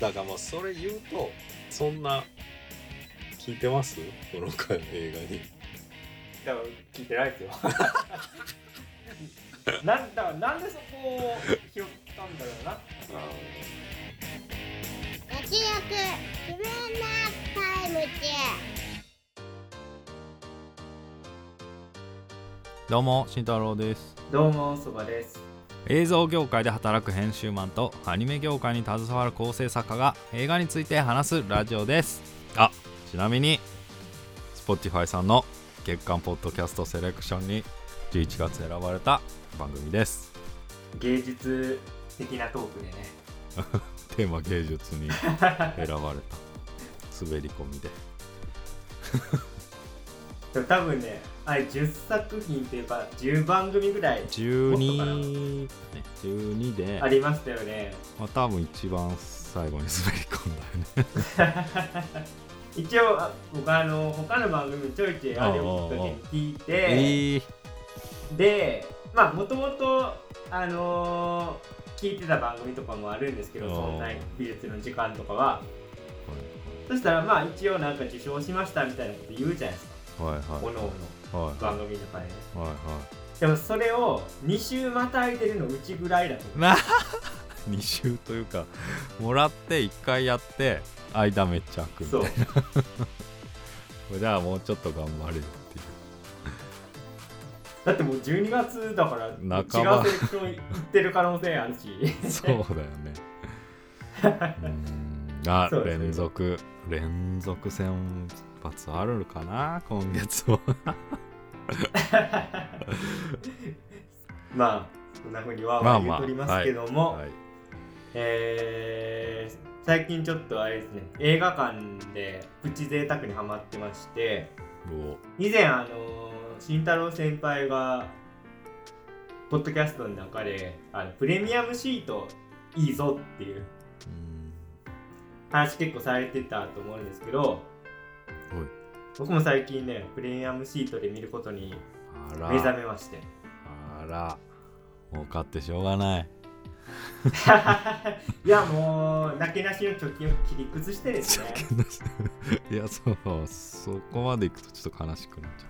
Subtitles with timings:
[0.00, 1.30] だからもうそれ言うと
[1.70, 2.22] そんな
[3.38, 3.96] 聞いてます？
[4.32, 5.40] この回の映画に。
[6.44, 6.62] 多分
[6.92, 7.50] 聞いてないですよ。
[9.84, 10.82] なんだなんでそこ
[11.16, 11.36] を
[11.74, 11.84] 拾っ
[12.16, 12.78] たんだろうな。
[15.28, 15.64] ラジオク
[16.46, 16.62] 自分
[17.00, 17.06] な
[17.54, 18.30] タイムチ
[22.88, 24.14] どうも慎太郎です。
[24.30, 25.40] どうもそばです
[25.88, 32.20] 映像業界で働く編集マンとアニメ業界に携わる構成作家が映画について話すラジオです。
[32.56, 32.72] あ
[33.08, 33.60] ちなみに
[34.56, 35.44] Spotify さんの
[35.84, 37.62] 月間ポッドキャストセレクションに
[38.10, 39.20] 11月選ばれた
[39.60, 40.32] 番組です。
[40.98, 41.78] 芸術
[42.18, 42.94] 的なトークでね。
[44.16, 45.94] テーマ芸術に選ばれた。
[47.24, 47.90] 滑り込みで。
[50.66, 55.68] 多分ねあれ10作品っていうか10番組ぐらい12ね
[56.22, 57.00] 12で。
[57.00, 57.94] ありましたよね。
[58.18, 60.56] まあ、多分一番最後に滑り込ん
[60.96, 62.26] だよね。
[62.76, 66.62] 一応あ僕あの他の番組ちょいちょいあれを聞いて。
[66.66, 70.14] えー、でまあもともと
[70.50, 75.62] あのー聞いてた番組とかもあるんですけどそんな美術の時間とかは。
[76.88, 79.86] そしたらまあ一応なんか受賞しましたみたいなこと言うじゃないです
[80.18, 80.24] か。
[80.24, 80.90] はいはいおのおはいの
[81.32, 82.24] 番組とかで。
[82.26, 82.74] ねはいは
[83.40, 86.76] でもそれを2週またいでるのうちぐらいだと思いな
[87.68, 88.64] 2週というか
[89.20, 90.80] もらって1回やって
[91.12, 92.64] 間めっちゃ空くうそうみたい
[94.12, 94.18] な。
[94.18, 95.42] じゃあもうちょっと頑張れよっていう。
[97.84, 102.14] だってもう12月だから違うセレクション行ってる可能性あるし。
[102.30, 103.12] そうだよね。
[104.22, 105.48] うーん。
[105.48, 106.56] あ、連続。
[106.88, 108.28] 連続先
[108.66, 109.82] 発あるかな？
[109.88, 110.58] 今月は。
[114.54, 117.30] まあそんなふうにはまあまあ言うとりますけども、はい
[118.14, 121.78] えー最近ちょっとあれですね映画館
[122.12, 124.50] でプチ贅沢にハマってまして。
[124.92, 125.16] お。
[125.38, 128.08] 以前あの慎太郎先輩が
[129.48, 132.26] ポッドキャストの中であのプレミアムシート
[132.74, 134.52] いいぞっていううん。
[135.52, 137.62] 話結構されてたと思うんですけど
[139.18, 141.74] 僕も最近ねプレミアムシートで見ることに
[142.50, 143.20] 目覚めまして。
[143.98, 144.38] あら。
[145.12, 146.28] 儲かってしょうがない。
[148.44, 151.54] いやもうなけなしの貯金を切り崩してですね。
[152.70, 153.46] いやそう。
[153.46, 155.68] そこまでいくとちょっと悲しくなっちゃ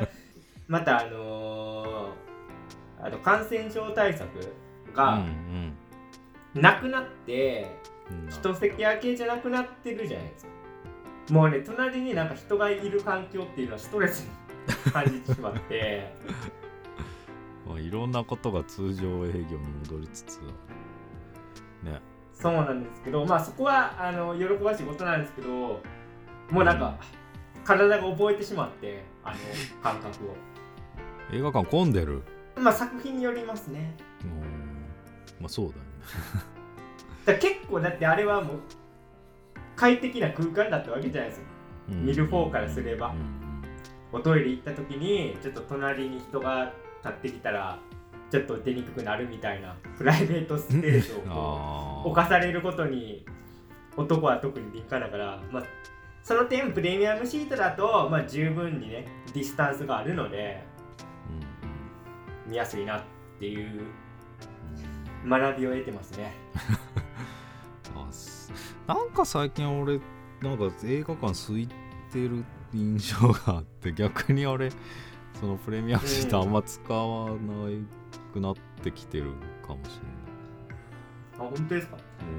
[0.00, 0.08] うか。
[0.68, 2.24] またあのー
[3.02, 4.28] あの感染症対策
[4.90, 5.76] うがん。
[6.54, 7.76] なくなって、
[8.10, 8.28] うん。
[8.30, 10.50] 一席空けじゃなくなってるじゃないですか
[11.30, 16.12] もうね隣になんか人がいる環境っていうのはストレスに感じてしまって。
[17.66, 20.40] まあ、いろんなことが通常営業に戻りつつ。
[21.82, 22.00] ね。
[22.32, 25.80] そうなんですけどまあそこはあの喜ばしいことなんですけども
[26.60, 26.98] うなんか、
[27.64, 29.36] 体が覚えてしまってあの
[29.82, 30.36] 感覚を。
[31.32, 32.22] 映画館混んでる？
[32.56, 33.96] まあ作品によりますね。
[34.24, 34.30] うん。
[35.40, 35.84] まあそうだよね。
[37.24, 38.60] だ結構だってあれはもう
[39.76, 41.46] 快適な空間だったわけじゃないですか。
[41.90, 42.06] うん。
[42.06, 43.08] 見る方からすれば。
[43.08, 43.44] うん。
[44.12, 47.80] おトイレ行った時にちょっと隣に人が立ってきたら
[48.30, 53.26] ちょっと出にくくなるみたいなプライベートスペースを犯されることに
[53.96, 55.64] 男は特に敏感だから、まあ、
[56.22, 60.64] その点プレミアムシートだと、まあ、十分にねディスタンスがあるので
[62.46, 63.02] 見やすいなっ
[63.40, 63.82] ていう
[65.24, 65.30] うん。
[65.30, 66.34] 学びを得てますね
[68.86, 70.00] なんか最近俺
[70.42, 71.68] なんか映画館空い
[72.12, 74.70] てる印象があって 逆に俺
[75.40, 77.36] そのプレミアムシートあんま使わな
[78.32, 79.32] くなってきてる
[79.66, 80.00] かもし
[81.36, 81.96] あ本当ですか？
[81.96, 82.36] れない、う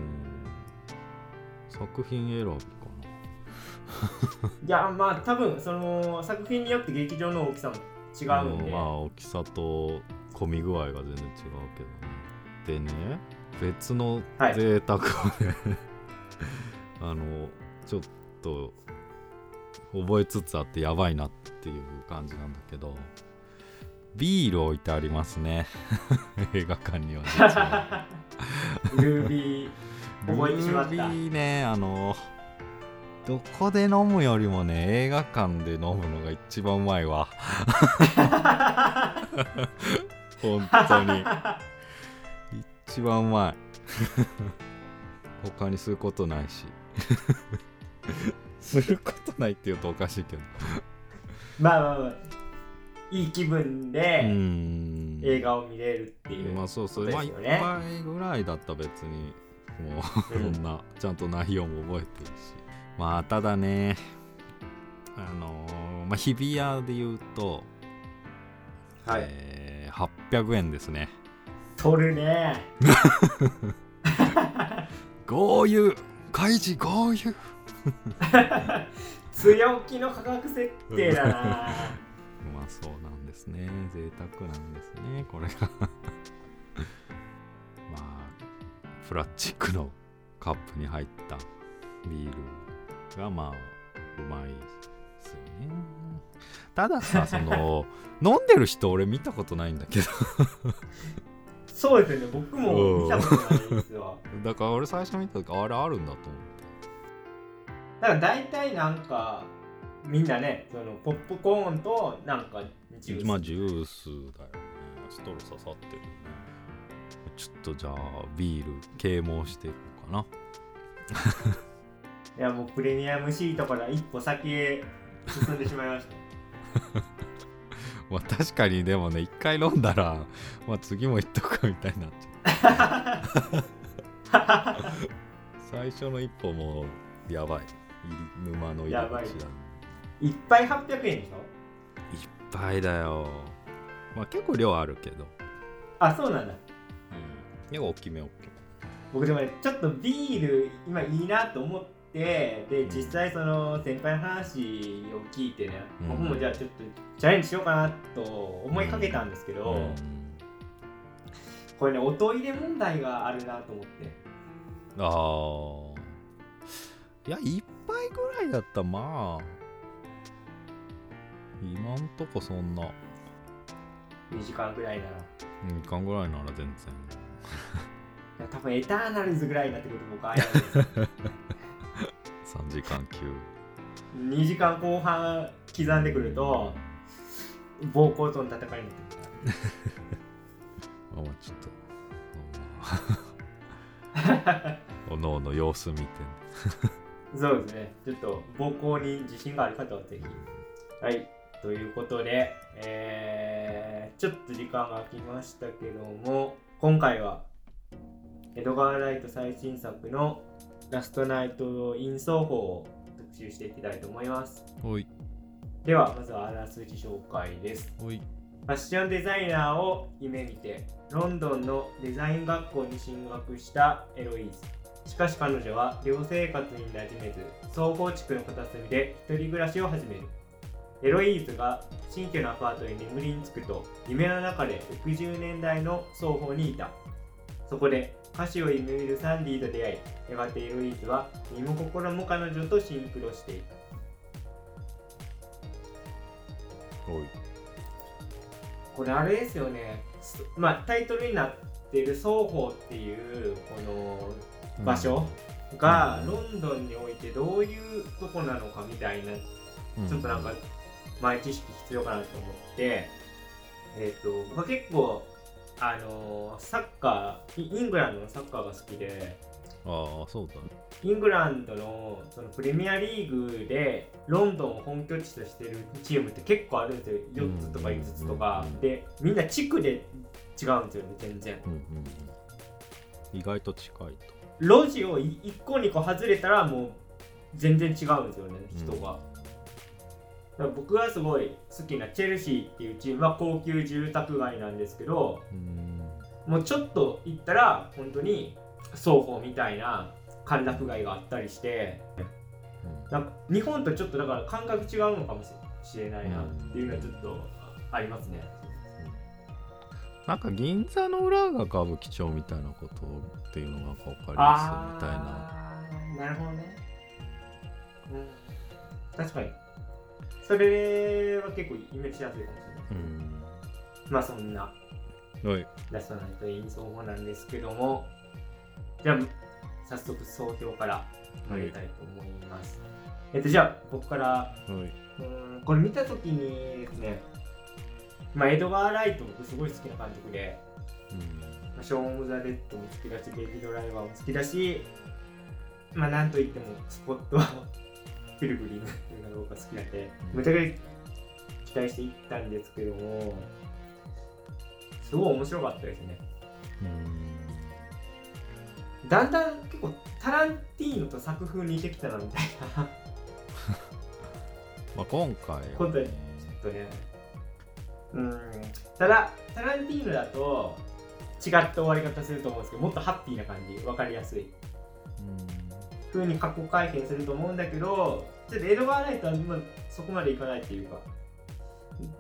[1.78, 2.66] ん、作品選びか
[4.66, 7.76] いやまあ多分その作品によって劇場の大きさも
[8.22, 10.02] 違なうんで、まあ大きさと
[10.34, 11.34] 混み具合が全然違う
[12.66, 12.80] けどね。
[12.80, 13.20] でね
[13.62, 14.56] 別のはい。
[14.56, 15.04] 贅沢を
[15.44, 15.78] ね、
[17.02, 17.50] あの
[17.86, 18.02] ちょっ
[18.42, 18.74] と
[19.94, 22.96] 覚えつつあってやばいなっていう感じなんだけど
[24.16, 25.68] ビール置いてありますね。
[26.54, 28.06] 映画館には実は。
[28.98, 29.70] ルービー
[30.28, 32.16] 覚えてしまルービーねあの
[33.26, 37.28] どこで飲むよりもね映画館で飲むのが一番うまいわ。
[40.42, 41.26] 本当に。
[42.88, 43.56] 一番うまい
[45.46, 46.66] 他にすることないし。
[48.62, 50.42] することないって言うとおかしいけど。
[51.60, 52.14] まあまあまあ
[53.12, 55.22] いい気分うでん。
[55.24, 59.34] 映画を見れるっていう、まあそうそう、まあ1ですよね杯ぐらいだったら別に
[59.80, 60.02] も
[60.32, 62.32] ううんそんなちゃんと内容も覚えてるし。
[62.98, 63.96] まあただね
[65.18, 67.64] あのーまあ日比谷で言うと、
[69.06, 71.10] はい、えー800円ですね。
[71.78, 72.62] 取るね
[75.26, 75.96] 豪遊
[76.32, 77.36] 開示豪遊
[79.34, 81.34] 強気の価格設定だな。
[82.54, 83.70] まあそうなんですね。
[83.94, 85.70] 贅沢なんですねこれが。
[87.92, 88.04] まあ
[89.08, 89.90] プラスチックの
[90.40, 91.38] カップに入った
[92.08, 92.32] ビー
[93.16, 94.52] ルがまあうまいで
[95.20, 95.70] すよね。
[96.74, 97.86] たださその
[98.22, 100.06] 飲んでる人俺見たことないんだけど
[101.76, 102.28] そうですよね。
[102.32, 106.64] 僕も見たことないんですよ だから俺最初見た時あれあるんだと思って。
[108.00, 109.44] だから大体なんか
[110.06, 112.64] みんなねそのポップコーンとなんか
[113.02, 114.60] ジュース、まあジュースだよね。
[115.10, 116.10] ストロー刺さってるよね。
[117.36, 117.94] ちょっとじゃあ
[118.38, 119.76] ビール啓蒙していこ
[120.08, 120.26] うかな。
[122.40, 124.84] いやもうプレミアムシートから一歩先へ
[125.28, 126.08] 進んでしまいまし
[126.94, 127.15] た
[128.16, 130.26] まあ確かにでもね一回飲んだら、
[130.68, 133.22] まあ、次も行っとくかみたいになっちゃ
[133.60, 133.64] う。
[135.70, 136.86] 最初の一歩も
[137.28, 137.62] やばい。
[138.46, 139.48] 沼の入りやばい口だ
[140.22, 142.16] いっぱい800円でしょ？
[142.16, 143.28] いっぱいだよ。
[144.16, 145.28] まあ結構量あるけど。
[146.00, 146.54] あそうなんだ。
[146.54, 146.58] うん。
[147.70, 148.48] 結構大きめ大きめ。
[149.14, 156.08] 僕でもねちょっとビール今いいなと思ってで実際その先輩の話を聞いてね、うん。
[156.08, 156.76] 僕もじゃあちょっと
[157.18, 159.96] チャレンジしようかなと思いかけたんですけど、うん。
[161.78, 164.26] これね音入れ問題があるなと思って。
[164.98, 165.96] ああ
[167.28, 169.44] いや一杯ぐらいだったらまあ
[171.62, 172.90] 今んとこそんな。
[174.32, 175.12] 2時間ぐらいなら。
[175.68, 176.68] 2時間ぐらいなら全然。
[178.50, 181.08] 多分エターナルズぐらいになってくると僕あれなんですよ
[182.56, 183.20] 3時間級
[184.18, 186.74] 2時間後半刻んでくると
[187.94, 189.54] 暴行との戦いになってくる
[191.16, 191.70] まあまあちょっと
[194.16, 194.80] まあ
[195.12, 196.04] おのおの様子見て
[197.38, 197.94] そうですね。
[198.06, 200.24] ちょっと暴行に自信がある方はぜひ。
[201.04, 201.30] はい。
[201.62, 207.44] ということで、えー、ちょっと時間が空きましたけども、今回は、
[208.56, 210.42] エドガー・ライト最新作の
[210.92, 212.88] ラストナイト・イン奏法を
[213.18, 214.64] 特集していきたいと思います。
[215.86, 217.94] では、まずはあらすじ紹介です。
[218.66, 225.12] ファッションデザイナーを夢見てロンドンのデザイン学校に進学したエロイーズ。
[225.12, 230.22] しかし彼女は寮生活に馴染めず総合地区の片隅で一人暮らしを始める。
[231.04, 236.90] エロイーズが新居のアパートに眠りにつくと夢の中で60年代の双方にいた。
[237.70, 239.98] そこで歌手を夢見るサンディと出会い
[240.32, 243.64] やがてエロイーズは身も心も彼女とシンクロしていく。
[248.96, 250.04] これあれですよね。
[250.22, 251.56] すまあタイトルになっ
[251.92, 253.80] てる双方っていうこ
[254.80, 255.28] の場所
[255.78, 256.28] がうん。
[256.28, 260.10] ロンドンにおいてどういうとこなのかみたいなうん。
[260.10, 260.52] ちょっとなんか
[261.22, 263.08] 前知識必要かなと思って
[263.98, 265.24] えっ、と僕は結構
[265.80, 269.38] あのーサッカーイイングランドのサッカーが好きで
[269.86, 270.62] ああそうだね。
[271.04, 277.18] イングランドのそのプレミアリーグでロンドンを本拠地としてるチームって結構あるんですよ。
[277.36, 278.66] 4つとか5つとか。
[278.66, 280.12] うんでみんな地区で違うんで
[280.58, 281.62] すよね全然。
[281.66, 281.80] うんうん
[283.34, 283.40] うん。
[283.40, 284.36] 意外と近いと。
[284.60, 286.92] 路地を1個2個外れたらもう
[287.56, 289.20] 全然違うんですよね人が、だから
[290.58, 296.02] 僕がすごい好きなチェルシーっていうチームは高級住宅街なんですけどうん
[296.48, 298.56] もうちょっと行ったら本当に
[298.94, 300.14] 双方みたいな
[300.46, 302.02] 歓楽街があったりして
[303.12, 305.42] なんか日本とちょっとだから感覚違うのかも
[305.84, 307.38] しれないなっていうのはちょっと
[307.92, 308.44] ありますね。
[310.28, 312.96] なんか銀座の裏が歌舞伎町みたいなこと
[313.50, 315.10] っていうのが分かりやすいみたい
[316.20, 316.78] ななるほどね。
[318.12, 319.65] うん、確かに。
[320.48, 323.04] それは結構イメージしやすいかもしれない。
[323.04, 324.12] うん。
[324.12, 324.72] まあそんな
[325.92, 328.06] ラストナイトイン奏法なんですけども、
[329.04, 329.20] じゃあ
[329.90, 331.06] 早速総評から
[331.50, 332.80] 参りたいと思います。
[333.34, 334.56] えっとじゃあ僕から。
[334.70, 334.76] おい。
[334.76, 337.22] うーんこれ見たときにですね、
[338.36, 340.60] まあ、エドガー・ライト僕すごい好きな監督で、
[341.12, 341.18] うん。
[341.76, 344.84] まあ、ショーン・オブ・ザ・レッドも好きだし、ベイビー・ドライバーも好きだし、
[345.94, 347.40] まあなんといってもスポット
[348.40, 350.64] ピルグリムっていうのが僕は好きなんで、うんむちゃくちゃ
[351.66, 353.34] 期待していったんですけども、
[355.04, 356.20] すごい面白かったですね。
[359.08, 362.42] だんだん結構タランティーノと作風似てきたなみたい
[362.76, 362.88] な。
[364.96, 365.68] まあ、今回はね。
[365.78, 366.14] 今回ちょっ
[366.64, 366.88] とね。
[368.14, 368.40] うん。
[368.98, 370.76] ただタランティーノだと
[371.46, 373.76] 違った終わり方すると思うんですけどもっとハッピーな感じ。
[373.84, 374.48] 分かりやすい
[376.20, 379.58] 風に過去改変すると思うんだけどちょっとエドガー・ライトはまあ
[379.90, 380.98] そこまでいかないっていうか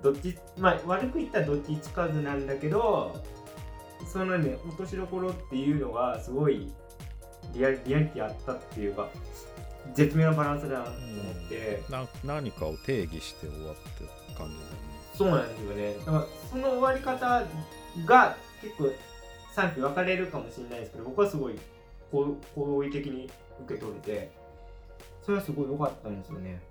[0.01, 3.15] どっちまあ悪く言ったらどっちつかずなんだけど
[4.07, 6.71] そのね落としどころっていうのがすごい
[7.53, 9.09] リアリリアリティあったっていうか
[9.93, 14.75] 絶妙なバランスだなと思って、な何かを定義して終わってる感じだよね。
[15.13, 15.93] そうなんですよね。
[15.99, 17.43] だからその終わり方
[18.05, 18.91] が結構
[19.53, 21.55] 賛否分かれるかもしれないですけど僕はすごい
[22.11, 23.29] 好好意的に
[23.63, 24.31] 受け取れて
[25.25, 26.61] それはすごい良かったんですよね。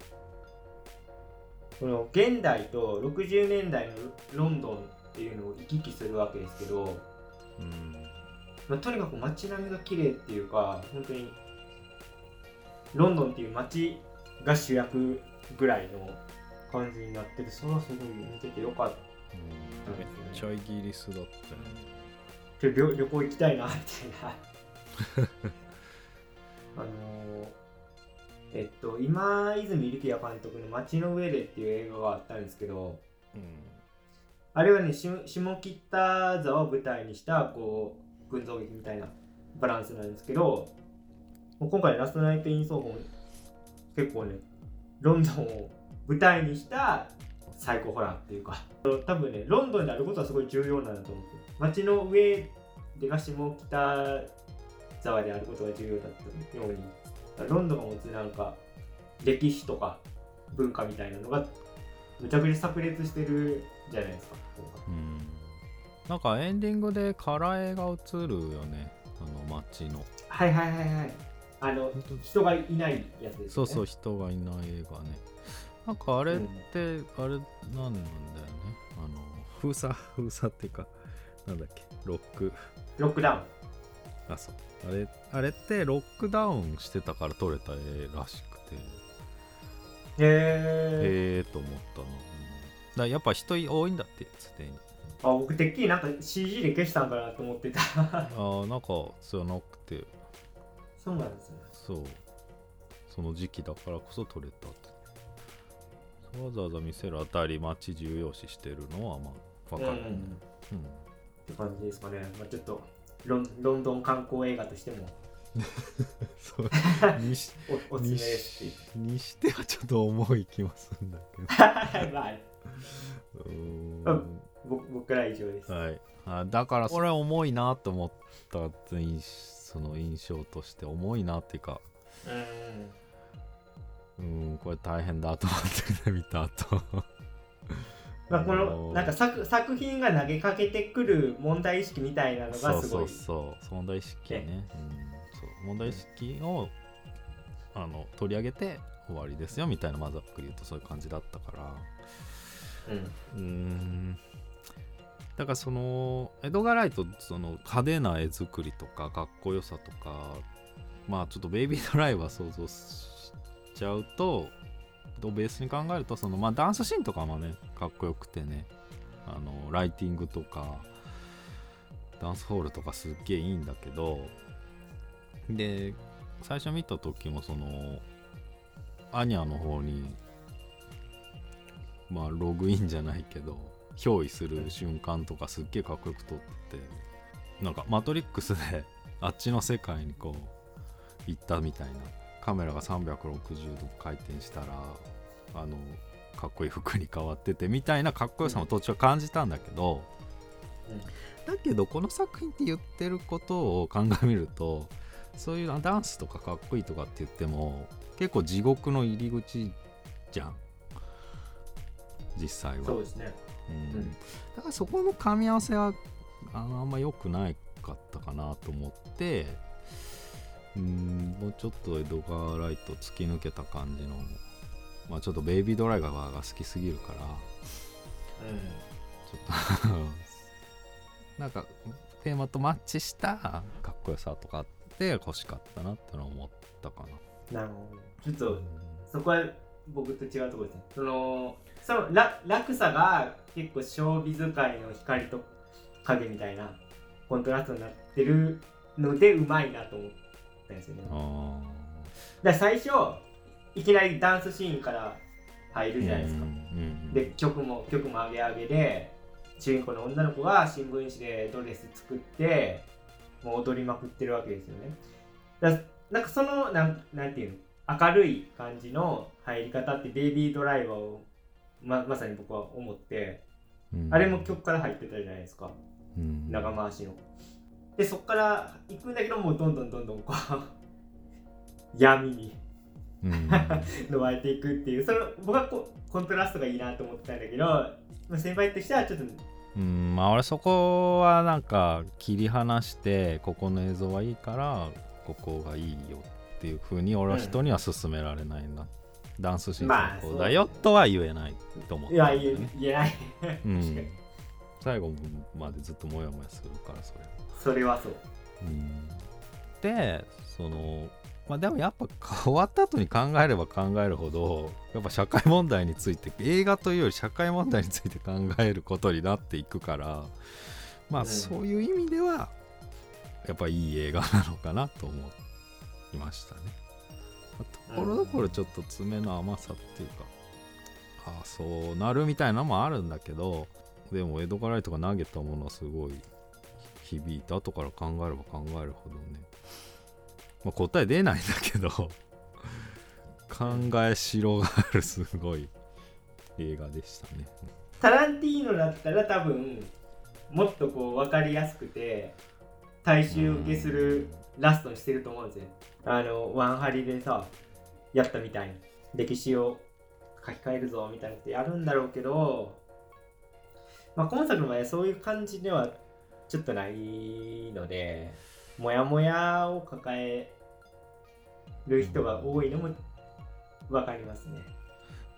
[1.80, 3.94] この現代と60年代の
[4.32, 4.78] ロンドンっ
[5.12, 6.96] ていうのを行き来するわけですけど、
[7.58, 7.96] うん。
[8.68, 11.30] まあ、とにかく街並みが綺麗っていうか本当に
[12.94, 13.98] ロンドンっていう街
[14.44, 15.20] が主役
[15.58, 16.08] ぐらいの
[16.72, 18.96] 感じになっててそれはすごい見ててよかった
[19.36, 19.98] うん。
[19.98, 21.34] めっちゃイギリスだったよね。
[22.60, 23.80] ちょ旅旅行行きたいなみたい
[25.26, 25.50] な
[26.76, 27.48] あのー
[28.56, 32.96] えっと今泉力也監督の「街の上で」っていう映画があったんですけど
[33.34, 33.40] うん
[34.56, 37.96] あれはねし下北沢を舞台にしたこ
[38.30, 39.08] う群像劇みたいな
[39.60, 40.68] バランスなんですけど
[41.58, 42.98] もう今回ラストナイト・イン・ソーホン
[43.96, 44.36] 結構ね
[45.00, 45.70] ロンドンを
[46.06, 47.08] 舞台にした
[47.56, 48.62] サイコホラーっていうか
[49.06, 52.48] 多分ねロンドンであることはすごい重要なんだと思って街の上
[53.00, 54.22] でが下北
[55.04, 56.12] 沢であることが重要だっ
[56.50, 58.54] たようにロンドンが持つなんか
[59.22, 59.98] 歴史とか
[60.56, 61.44] 文化みたいなのが
[62.20, 64.36] むちゃくちゃ炸裂してるじゃないですか
[64.88, 65.18] うん。
[66.08, 68.92] なんかエンディングでカラー絵が映るよね。
[69.20, 70.04] あの街の。
[70.28, 71.12] はいはいはいはい。
[71.60, 71.90] あの
[72.22, 75.18] 人がいないやつです、ね、そうそう人がいない映画ね。
[75.86, 76.38] なんかあれっ
[76.72, 78.02] て、あれなんなんだよね。
[78.96, 79.08] あの
[79.60, 80.86] 封鎖封鎖っていうか
[81.46, 82.52] なんだっけロック。
[82.98, 83.36] ロックダウ
[84.30, 84.32] ン。
[84.32, 84.54] あそう
[84.88, 88.74] あれあれってロックダウンしてたから撮れた絵らしくて。
[88.74, 92.96] へえへえと思ったの、うん。
[92.96, 94.70] だやっぱ人多いんだってすでに。
[95.22, 97.80] あ僕てっきりなんか CG で消したんかなと思ってた。
[98.00, 98.86] あーなんか
[99.20, 100.04] そうなくて。
[101.02, 101.56] そうなんですね。
[101.72, 102.04] そう。
[103.14, 104.94] その時期だからこそ撮れたと
[106.42, 109.30] わざわざ見せるあたり街重要視してるのはま
[109.70, 110.02] あ分かる。
[110.02, 110.14] ね、うん。
[110.14, 110.18] うん。
[110.18, 110.26] っ
[111.46, 112.82] て感じですかね、まあ、ちょっと
[113.24, 115.06] ロンロンドン観光映画としても。
[116.38, 117.20] そう。
[117.20, 117.52] にし
[117.90, 118.64] おおすすめです。
[118.64, 121.46] しにしてはちょっと重い気もするんだけど。
[122.12, 124.04] まあうーん。
[124.04, 124.40] うん。
[124.92, 126.00] 僕らは以上です、はい。
[126.26, 128.12] あだからこれ重いなと思っ
[128.50, 131.80] た印その印象として重いなっていうか。
[132.26, 132.94] うん。
[134.16, 135.60] うんこれ大変だと思っ
[136.04, 136.82] てね見た後
[138.30, 145.66] まあ、こあののなんか作作品が投げかけてくる問題意識みたいなのそうそうがすごいそう問題意識ね、うん、そう。
[145.66, 146.68] 問題意識を
[147.74, 151.74] あの取り上げて終わりですよみたいなまあざっくり言うとそういう感じだったから。
[152.88, 152.98] うん。
[152.98, 154.18] うーん。
[155.36, 160.36] だからそのエドガー・ライトその派手な絵作りとかかっこよさとか
[161.08, 163.32] まあちょっとベイビードライバー想像し
[163.74, 164.48] ちゃうと
[165.20, 168.66] とベースに考えるとそのまあダンスシーンとかもねかっこよくてね。
[169.26, 170.76] あのライティングとか
[172.20, 174.18] ダンスホールとかすっげえいいんだけど
[175.48, 175.94] で
[176.42, 177.98] 最初見た時もその
[179.12, 180.14] アニャの方に
[182.10, 183.56] まあログインじゃないけど
[183.96, 186.38] 憑依する瞬間とかすっげえかっこよく撮っ
[186.70, 188.84] ててなんかマトリックスで
[189.20, 192.23] あっちの世界にこう行ったみたいな。
[192.44, 194.66] カメラが360度回転したら
[195.54, 195.76] あの
[196.36, 200.02] かっこいい服に変わっててみたいなかっこよさも途中は感じたんだけど、
[201.46, 204.86] だけどこの作品って言ってることを鑑みると
[205.36, 209.72] そういうダンスとかかっこいいとかって言っても結構地獄の入り口
[210.30, 210.54] じゃん。
[212.36, 212.84] 実際は。
[212.84, 213.34] そうですね。
[213.70, 214.00] うん。
[214.00, 214.10] うん。
[214.56, 215.94] だからそこの噛み合わせは
[216.52, 219.46] あのあんま良くないかったかなと思って
[220.76, 224.16] うんもうちょっとエドガー・ライト突き抜けた感じの
[225.08, 227.20] まあちょっとベイビードライバーが好きすぎるから
[229.30, 229.98] ちょっと
[231.38, 231.64] なんか
[232.22, 234.66] テーマとマッチしたかっこよさとかっ
[234.98, 236.48] て欲しかったなってのは思っ
[236.80, 237.04] たか
[237.52, 237.60] な。
[237.60, 238.32] なるほど。
[238.32, 238.62] ちょっと
[239.12, 239.44] そこは
[239.88, 240.82] 僕と違うところですね。
[240.94, 245.44] そのそのら落差が結構小美使いの光と
[246.04, 246.74] 影みたいな
[247.28, 248.60] コントラストになってる
[248.96, 250.10] のでうまいなと思っ
[250.66, 251.02] たんですよね。
[252.42, 252.90] だ最初
[253.74, 255.16] いきなりダンスシーンから
[255.72, 256.42] 入ーるじゃないですか。
[256.42, 259.12] うんうんで曲も曲も上げ上げで
[259.58, 262.82] 主人公の女の子が新聞紙でドレス作って
[263.44, 264.94] もう踊りまくってるわけですよね。
[265.60, 265.80] だ
[266.10, 267.56] なんかそのなんなんていうの？
[268.00, 271.24] 明るい感じの入り方ってベイビードライバーを
[271.82, 273.44] ままさに僕は思って
[273.92, 274.08] うん。
[274.12, 275.70] あれも曲から入ってたじゃないですか。
[276.16, 276.50] うん。
[276.50, 277.14] 長回しの
[277.96, 282.56] でそっから行くんだけどもうどんどんどんどんこう 闇に。
[283.22, 283.48] うん。
[284.10, 285.04] のわれていくっていう。
[285.04, 289.24] その僕はこコントラストがいいなと思ってたんだけどまあ先輩としてはちょっと
[289.76, 294.90] うんまあ俺そこはなんか切り離してここの映像はいいから
[295.26, 296.22] ここがいいよ
[296.56, 298.86] っていう風に俺は人には勧められないな、
[299.40, 301.54] ダンスシーンまあ最高だよとは言えない
[301.88, 303.14] と思っていや言えない。
[303.66, 303.80] うん。
[303.80, 304.08] 確かに。
[304.80, 305.12] 最後
[305.58, 307.20] までずっとモヤモヤするからそれ
[307.62, 308.12] それはそう。
[308.62, 309.08] うん。
[309.80, 310.24] で
[310.56, 311.08] その
[311.48, 312.06] まあでもやっぱ
[312.42, 320.24] 終わった後に考えれば考えるほどやっぱ社会問題について映画というより社会問題について考えることになっていくから
[321.10, 321.28] まあうん。
[321.28, 322.48] そういう意味では
[323.46, 325.14] やっぱいい映画なのかなと思
[326.14, 326.60] いましたね。
[327.58, 330.24] ところどころちょっと爪の甘さっていうか、
[331.26, 333.68] ああそうなるみたいなのもあるんだけど
[334.10, 336.12] でも江戸からイトが投げたものはすごい
[337.04, 339.40] 響いた後から考えれば考えるほどね、
[340.64, 342.08] まあ、答え出ないんだけど考
[344.02, 345.68] えしろがあるすごい
[346.58, 347.44] 映画でしたね。
[348.00, 349.84] タランティーノだったら多分
[350.50, 352.34] もっとこう分かりやすくて
[353.04, 355.64] 大衆受けするラストにしてると思うんですよ。
[356.04, 357.46] あのワンハリでさ
[358.12, 358.74] やったみたいに
[359.14, 359.80] 歴史を
[360.44, 362.76] 書き換えるぞみたいなことやるんだろうけど
[364.16, 365.88] まあ今作の場合はそういう感じでは
[366.54, 366.92] ちょっとない
[367.74, 368.32] ので
[368.78, 370.52] モヤモヤを抱え
[371.88, 372.94] る人が多いのも
[373.90, 374.60] 分かりますね。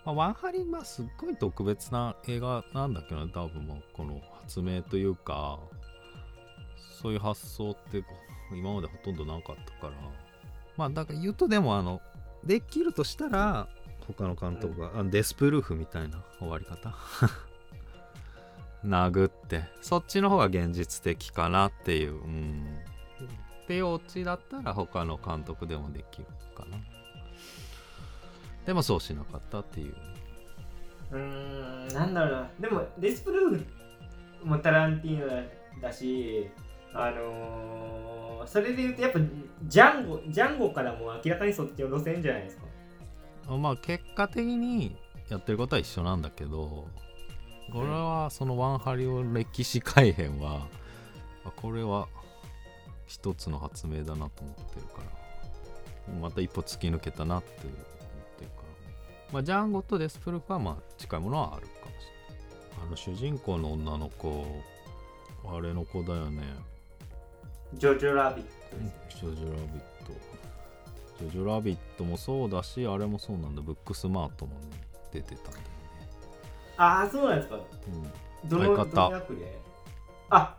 [0.04, 5.58] まあ、ワンハリまあすっごい特別な映画なんだけどね多分まあこの発明というか
[7.00, 8.04] そういう発想って
[8.52, 9.92] 今までほとんどなかったから。
[10.76, 12.02] まあだから言うとでもあの
[12.44, 13.68] できるとしたら
[14.06, 16.94] 他の監督が、あのデスプルーフみたいな終わり方？
[18.86, 22.66] 殴ってそっちの方が現実的かなっていううん。
[23.64, 26.78] っていうオチだったら他の監督でもできるかな。
[28.64, 29.94] でもそうしなかったっていう。
[31.10, 32.50] うーんなんだろうな。
[32.60, 33.64] でもデスプルー
[34.42, 36.48] フもタランティーノだし
[36.94, 39.18] あのーそれで言うとやっぱ
[39.64, 43.56] ジャンゴジャンゴからも明らかにそっちの路線じゃないですか。
[43.56, 44.96] まあ結果的に
[45.28, 46.86] やってることは一緒なんだけど
[47.72, 50.66] これはそのワンハリオ歴史改変は
[51.44, 52.08] あこれは
[53.06, 55.02] 一つの発明だなと思ってるか
[56.08, 57.74] らまた一歩突き抜けたなって思っ
[58.38, 62.06] てるからまあジャンゴとデスプルーフはまあ近いものはあるかもし
[62.74, 64.46] れないあの主人公の女の子
[65.48, 66.42] あれの子だよね
[67.74, 69.86] ジョジョラビットですよねジョジョラビット。
[71.18, 73.62] ジョジョラビットもそうだし、あれもそうなんだ。
[73.62, 74.66] ブックスマートもね、
[75.12, 75.60] 出てたんだ。
[76.76, 77.56] ああそうなんですか。
[77.56, 77.58] う
[78.46, 78.48] ん。
[78.48, 78.84] どの相方。
[78.84, 79.58] どの役で？
[80.30, 80.56] あ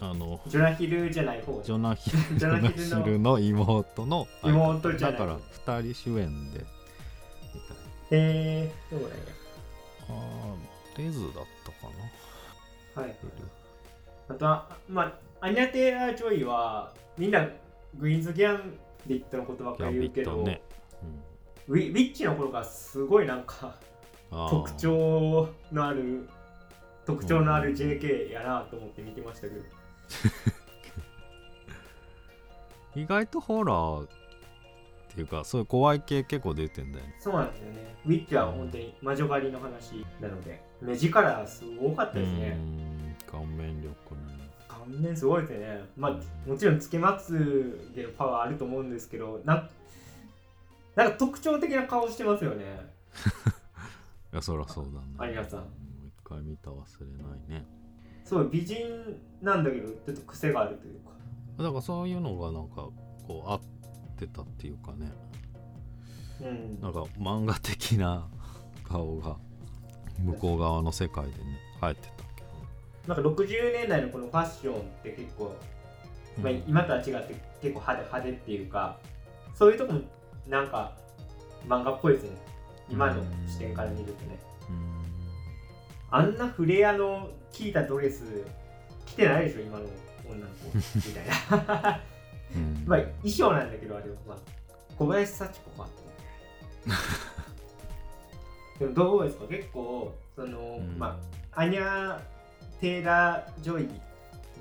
[0.00, 1.62] あの、ジョナヒルじゃない方。
[1.62, 3.38] ジョナヒルジョナヒルの。
[3.38, 5.38] 妹の妹じゃないだから、
[5.80, 6.64] 二人主演で、み
[8.10, 8.18] たい。
[8.18, 9.16] へえそうなんや。
[10.08, 11.92] あーレズだったか
[12.96, 13.02] な。
[13.02, 13.16] はい。
[14.28, 15.02] あとはま
[15.40, 17.46] あアニャ・テイラー・ジョイはみんな
[17.98, 20.62] グイーンズ・ギャンビットのことばっかギャンビり言うけど、ットね。
[21.68, 23.76] ウィウィッチの頃がすごいなんか
[24.32, 26.28] 特徴のある
[27.04, 29.62] 特徴のある JK やなと思って見てましたけど、
[33.00, 34.08] 意外とホラーっ
[35.14, 37.16] ていうか、そういう怖い系結構出てんだよね。
[37.20, 37.96] そうなんですよね。
[38.06, 42.56] ウィッチは本当に魔女狩りの話なので目力すごかったですね。
[42.58, 44.50] うん、顔面力ね。
[44.68, 45.84] 顔面すごいですね。
[45.96, 49.70] まあもちろんつけまつげのパワーあると思うんですけどなん
[50.94, 52.64] なんか特徴的な顔してますよね
[54.32, 55.06] いや、そらそうだね。
[55.18, 55.60] ありがとう。
[55.60, 57.66] うん一回見た忘れないね。
[58.24, 58.76] そう美人
[59.42, 61.10] なんだけどちょっと癖があるというか。
[61.58, 62.88] だからそういうのがなんか
[63.26, 63.60] こう合っ
[64.16, 65.12] てたっていうかね。
[66.40, 66.80] うん。
[66.80, 68.28] なんか漫画的な
[68.84, 69.36] 顔が
[70.20, 72.42] 向こう側の世界でね生えてたけ
[73.08, 75.56] なんか60年代のこのファッションって結構、
[76.36, 78.98] ど、まあ、今とは違って結構派手派手っていうか
[79.54, 80.00] そういうとこも
[80.48, 80.92] なんか
[81.66, 82.30] 漫画っぽいですね
[82.92, 84.38] 今の視点から見るとね。
[84.68, 85.02] うん。
[86.10, 88.22] あんなフレアの効いたドレス
[89.06, 89.84] 着てないでしょ今の
[90.28, 91.26] 女の子みたい
[91.80, 92.00] な。
[92.54, 92.84] うん。
[92.86, 94.38] まあ衣装なんだけどあれは、まあ、
[94.98, 95.88] 小林幸子か
[98.78, 99.46] でもどうですか？
[99.48, 100.98] 結構その、うん。
[100.98, 101.18] ま
[101.54, 102.18] あアニャ・
[102.80, 103.88] テイラー・ジョイ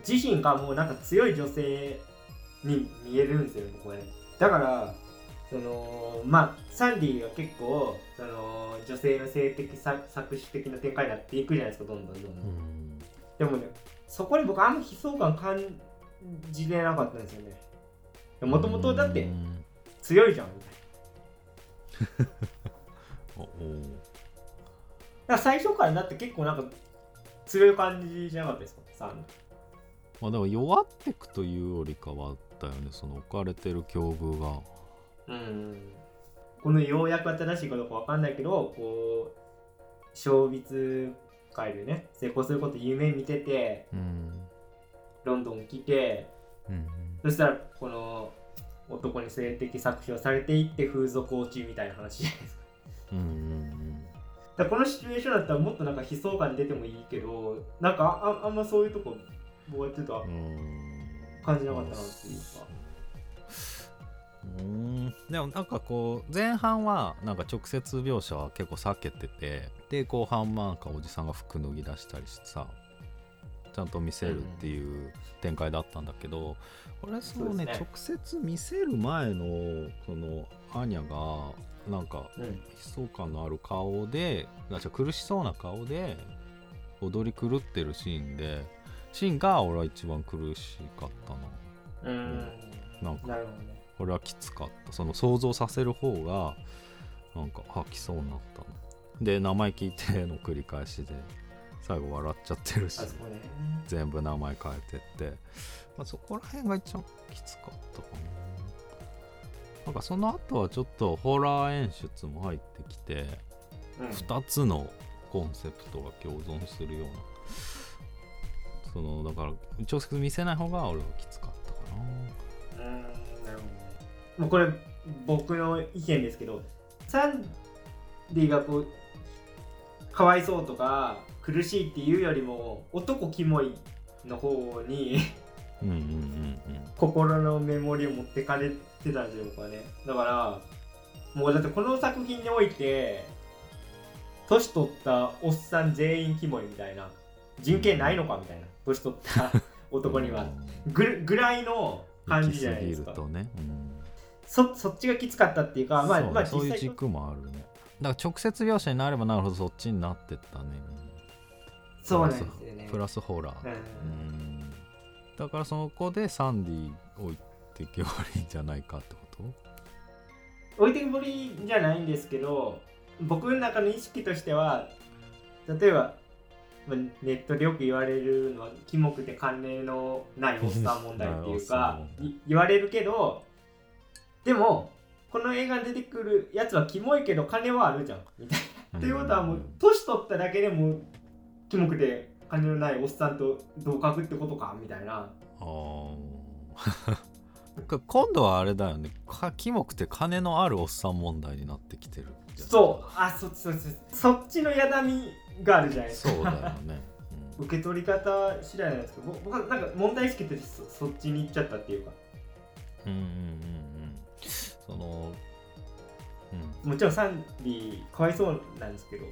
[0.08, 2.00] 自身がもうなんか強い女性
[2.63, 4.04] に見えるんですよ僕はね。
[4.39, 4.94] だから
[5.52, 13.00] そのまあサンディが結構その女性の性的さ搾取的な展開になっていくじゃないですかどんどんどんどん、うん。
[13.38, 13.70] でもね
[14.08, 15.62] そこに僕あんま悲壮感感
[16.52, 17.58] じれなかったんですよね。
[18.42, 19.64] もともとだってうん
[20.02, 20.54] 強いじゃんみ
[22.08, 22.32] たいな。
[23.42, 23.52] だか
[25.28, 26.64] ら最初からだって結構なんか
[27.46, 29.26] 強い感じじゃなかったですかサン
[30.22, 34.60] まあでも弱ってくというよりかはだよねその置かれてる境遇が
[35.32, 35.94] うん
[36.62, 39.39] この要約は正しいかどうかわかんないけどこう
[40.13, 41.12] 小筆
[41.54, 44.41] 界でね成功すること夢見ててうん
[45.24, 46.28] ロンドン来て
[46.70, 46.88] うん。
[47.24, 48.32] そしたらこの
[48.89, 52.62] 男に性的搾取をされていって風俗落ちみたいな話じゃないですか。
[53.13, 54.06] うんうん
[54.58, 58.04] だこのシチュエーションだったらもっとなんか悲壮感出てもいいけどなんか
[58.44, 59.15] ああんまそういうとこ
[59.70, 60.91] 僕はちょっとうん
[61.44, 62.67] 感じなかったなっていうか
[64.43, 72.67] うんでもなんかこう前半はなんか直接描写は結構避けててで後半なんかおじさんが服脱ぎ出したりしてさ
[73.73, 76.58] ちゃんと見せるっていう展開だったんだけど、
[77.01, 77.88] これそうねそうですね。
[77.88, 81.54] 直接見せる前のそのアーニャが
[81.88, 86.17] なんかうん悲壮感のある顔でう苦しそうな顔で
[86.99, 88.65] 踊り狂ってるシーンで
[89.13, 92.12] シーンが俺は一番苦しかったな。
[92.12, 92.51] うん。
[93.01, 93.27] なんか。
[93.27, 94.92] なるほどねこれはきつかった。
[94.92, 96.58] その想像させる方が
[97.36, 98.66] なんか吐きそうになったの。
[99.22, 101.14] で名前聞いての繰り返しで
[101.84, 103.00] 最後笑っちゃってるし。
[103.00, 103.08] ね。
[103.86, 105.38] 全部名前変えてって、
[106.00, 108.08] まあ、そこら辺が一番きつかったか
[109.78, 109.86] な。
[109.86, 113.28] なんかその後はちょっとホラー演出も入ってきて
[114.00, 114.08] うん。
[114.08, 114.90] 2つの
[115.32, 117.14] コンセプトが共存するような。
[118.94, 119.54] そのだから
[119.88, 121.80] 直接見せない方が俺はきつかったか
[122.80, 122.88] な。
[122.88, 123.11] うん
[124.38, 124.67] もうこれ
[125.26, 126.62] 僕の意見ですけど
[127.08, 127.44] サン
[128.32, 128.88] ディがこう
[130.12, 133.74] かわいそうとか苦しいっていうよりも男キモい
[134.26, 135.20] の方に
[135.82, 136.60] うんうんうんうん。
[136.96, 138.70] 心のメモリを持ってかれ
[139.04, 139.84] てたんですよ僕はね。
[140.06, 140.62] だから
[141.34, 143.26] もうだってこの作品において
[144.48, 147.10] 年取ったおっさん全員キモいみたいな
[147.60, 149.52] 人権ないのかみたいな年取った
[149.89, 150.48] 男には。
[150.88, 153.13] ぐぐらいの感じじゃないですか。
[153.30, 153.90] ね、うん
[154.52, 157.64] そそっちがきつかったっていうかまあそうねまあそういう軸もあるね。
[158.02, 160.66] だから直接描写になればなるほどそっちになってったね
[162.04, 162.90] そうなんですよね。
[162.92, 163.72] プラスホラー、うん。
[163.72, 163.74] う
[164.34, 164.74] ん。
[165.38, 166.92] だからそこでサンディ
[167.24, 167.38] 置い
[167.76, 169.22] てけばいいんじゃないかってこ
[170.78, 170.84] と？
[170.84, 172.80] 置いてけぼりじゃないんですけど
[173.22, 174.90] 僕の中の意識としては
[175.68, 176.16] 例えば
[176.88, 182.02] まあネットでよく言われるのはキモくて関連のないおっさん問題っていうか
[182.48, 183.44] 言われるけど
[184.43, 184.91] でも
[185.32, 188.19] この映画に出てくるやつはキモいけど金はあるじゃん。
[188.38, 188.60] みたい
[188.91, 188.99] な。
[188.99, 190.99] っていうことはもう年取っただけでも
[191.69, 195.30] キモくて金のないおっさんと同格ってことかみたいな。
[195.60, 196.17] あー。
[198.06, 199.12] 今度はあれだよね。
[199.25, 202.27] かキモくて金のあるおっさん問題になってきてる
[202.58, 203.06] そう。
[203.15, 203.80] あそそそ
[204.12, 205.32] そっちのやだみ
[205.63, 206.10] があるじゃない。
[206.10, 206.34] ですか。
[206.34, 207.01] そうだよね、
[207.60, 207.65] うん。
[207.65, 212.12] 受け取り方次第なんですけど僕僕はなんか問題意識としてそそっちに行っちゃったっていうか。
[213.06, 213.90] うんうんうんうん
[214.88, 215.32] その
[216.86, 219.28] うんもちろんサンディかわいそうなんですけどい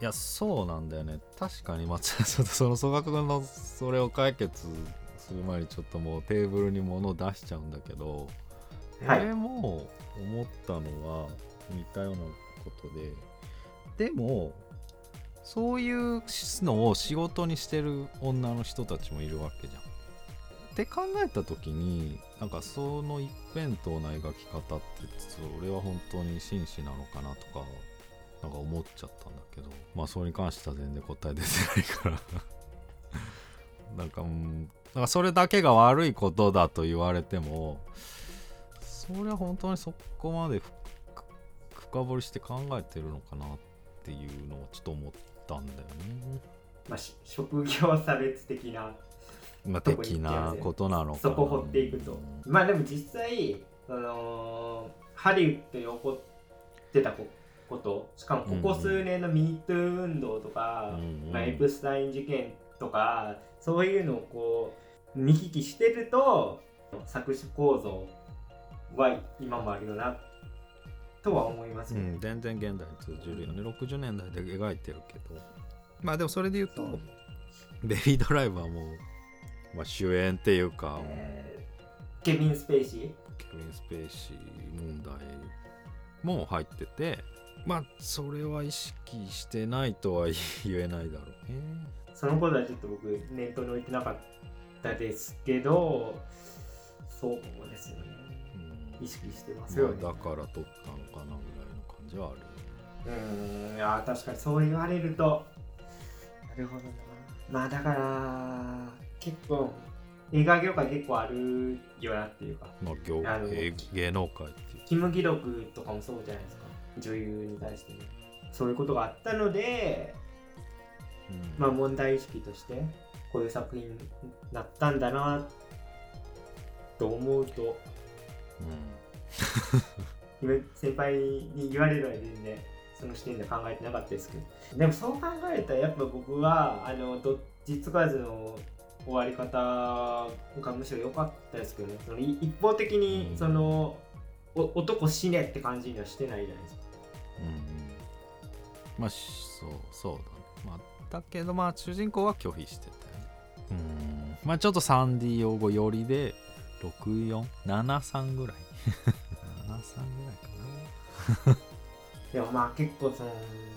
[0.00, 4.66] やそうなんだよね確かにまあ ちょっとその曽我君のそれを解決
[5.18, 8.26] する前にちょっともうテーブルに物を出しちゃうんだけど、
[9.06, 9.86] はい俺も
[10.18, 11.28] 思ったのは
[11.70, 12.88] 似たようなこと
[13.98, 14.52] ででも
[15.42, 16.22] そういう
[16.62, 19.89] のを仕事にしてる女の人たちもいるわけじゃん。
[20.72, 24.84] って考えた時になんかその一辺倒な描き方って
[25.18, 27.64] それは本当に真摯なのかなとか
[28.42, 32.20] なんか思っちゃったんだけどまあそれに関しては全然答え出てないから
[33.98, 37.78] なんかうんなんかそれだけが悪いことだと言われても
[38.80, 40.62] それは本当にそこまで
[41.74, 43.48] 深掘りして考えてるのかなっ
[44.04, 45.12] ていうのをちょっと思っ
[45.46, 46.40] たんだよね。
[46.88, 48.94] まあ 職業差別的な
[49.66, 52.18] まあ、的なことなのかなそこ掘っていくと。
[52.46, 56.18] まあでも実際そのハリウッドで起こ
[56.88, 57.26] ってたこ
[57.68, 58.10] こと。
[58.16, 61.32] しかもここ数年の MeToo 運動とか、うんうん。
[61.32, 64.74] まあ、エプスタイン事件とかそういうのをこ
[65.14, 66.62] う見聞きしてると
[67.04, 68.08] 搾取構造
[68.96, 70.16] は今もあるよな
[71.22, 71.94] とは思います。
[71.94, 73.62] ね、うん、全然現代に通じるよね。
[73.62, 75.40] 60年代で描いてるけど。
[76.02, 76.98] まあでもそれで言うと
[77.84, 78.80] ベビードライバーも、
[79.74, 81.60] まあ、主演っていうか、えー
[82.22, 83.00] ケビン・スペイシー？
[83.38, 84.36] ケビン・スペーシー
[84.78, 85.14] 問題
[86.22, 87.18] も入ってて
[87.64, 90.34] まあそれは意識してないとは言
[90.80, 91.58] えないだろうね。
[92.14, 94.16] そのことはちょっと僕念頭に置いてなかっ
[94.82, 96.20] たですけど
[97.08, 97.36] そう
[97.70, 98.02] ですよね。
[98.98, 99.04] うん。
[99.04, 102.40] 意識してますよね、まあだから撮ったのかなぐらいの感じはある
[103.06, 103.76] うーん。
[103.76, 105.46] いや確かにそう言われると。
[106.50, 106.90] なるほどな。
[107.50, 109.72] まあだから結構
[110.32, 112.66] 映画業界結構あるよなっていうか。
[112.82, 114.84] まあ業あの芸芸能界っていう。
[114.86, 116.62] キム・ギドクとかもそうじゃないですか。
[116.98, 117.98] 女優に対してね。
[118.52, 120.14] そういうことがあったので
[121.30, 121.54] うん。
[121.58, 122.82] まあ問題意識として
[123.32, 123.98] こういう作品に
[124.52, 125.46] なったんだな
[126.98, 127.62] と思うと。
[127.62, 127.76] うん。
[130.42, 132.64] 今先輩に言われる間にね
[132.98, 134.38] その視点で考えてなかったですけ
[134.72, 134.78] ど。
[134.78, 138.56] でもそう考えたらやっぱ僕はあのどっちつかずの
[139.04, 139.58] 終わり方
[140.60, 141.98] がむしろ良かったですけどね。
[142.06, 143.96] そのい一方的にその
[144.54, 146.82] お男死ねって感じにはしてないじゃないですか。
[147.40, 147.54] うんうん。
[148.98, 150.24] まあしそうそうだね。
[150.66, 150.78] まあ
[151.10, 153.26] だけどまあ主人公は拒否してたよね。
[153.70, 154.36] うん。
[154.44, 156.34] まあちょっとサンディ用語寄りで
[156.82, 158.56] 6473ぐらい。
[159.68, 161.60] 73ぐらいか
[162.32, 163.32] でもまあ結構その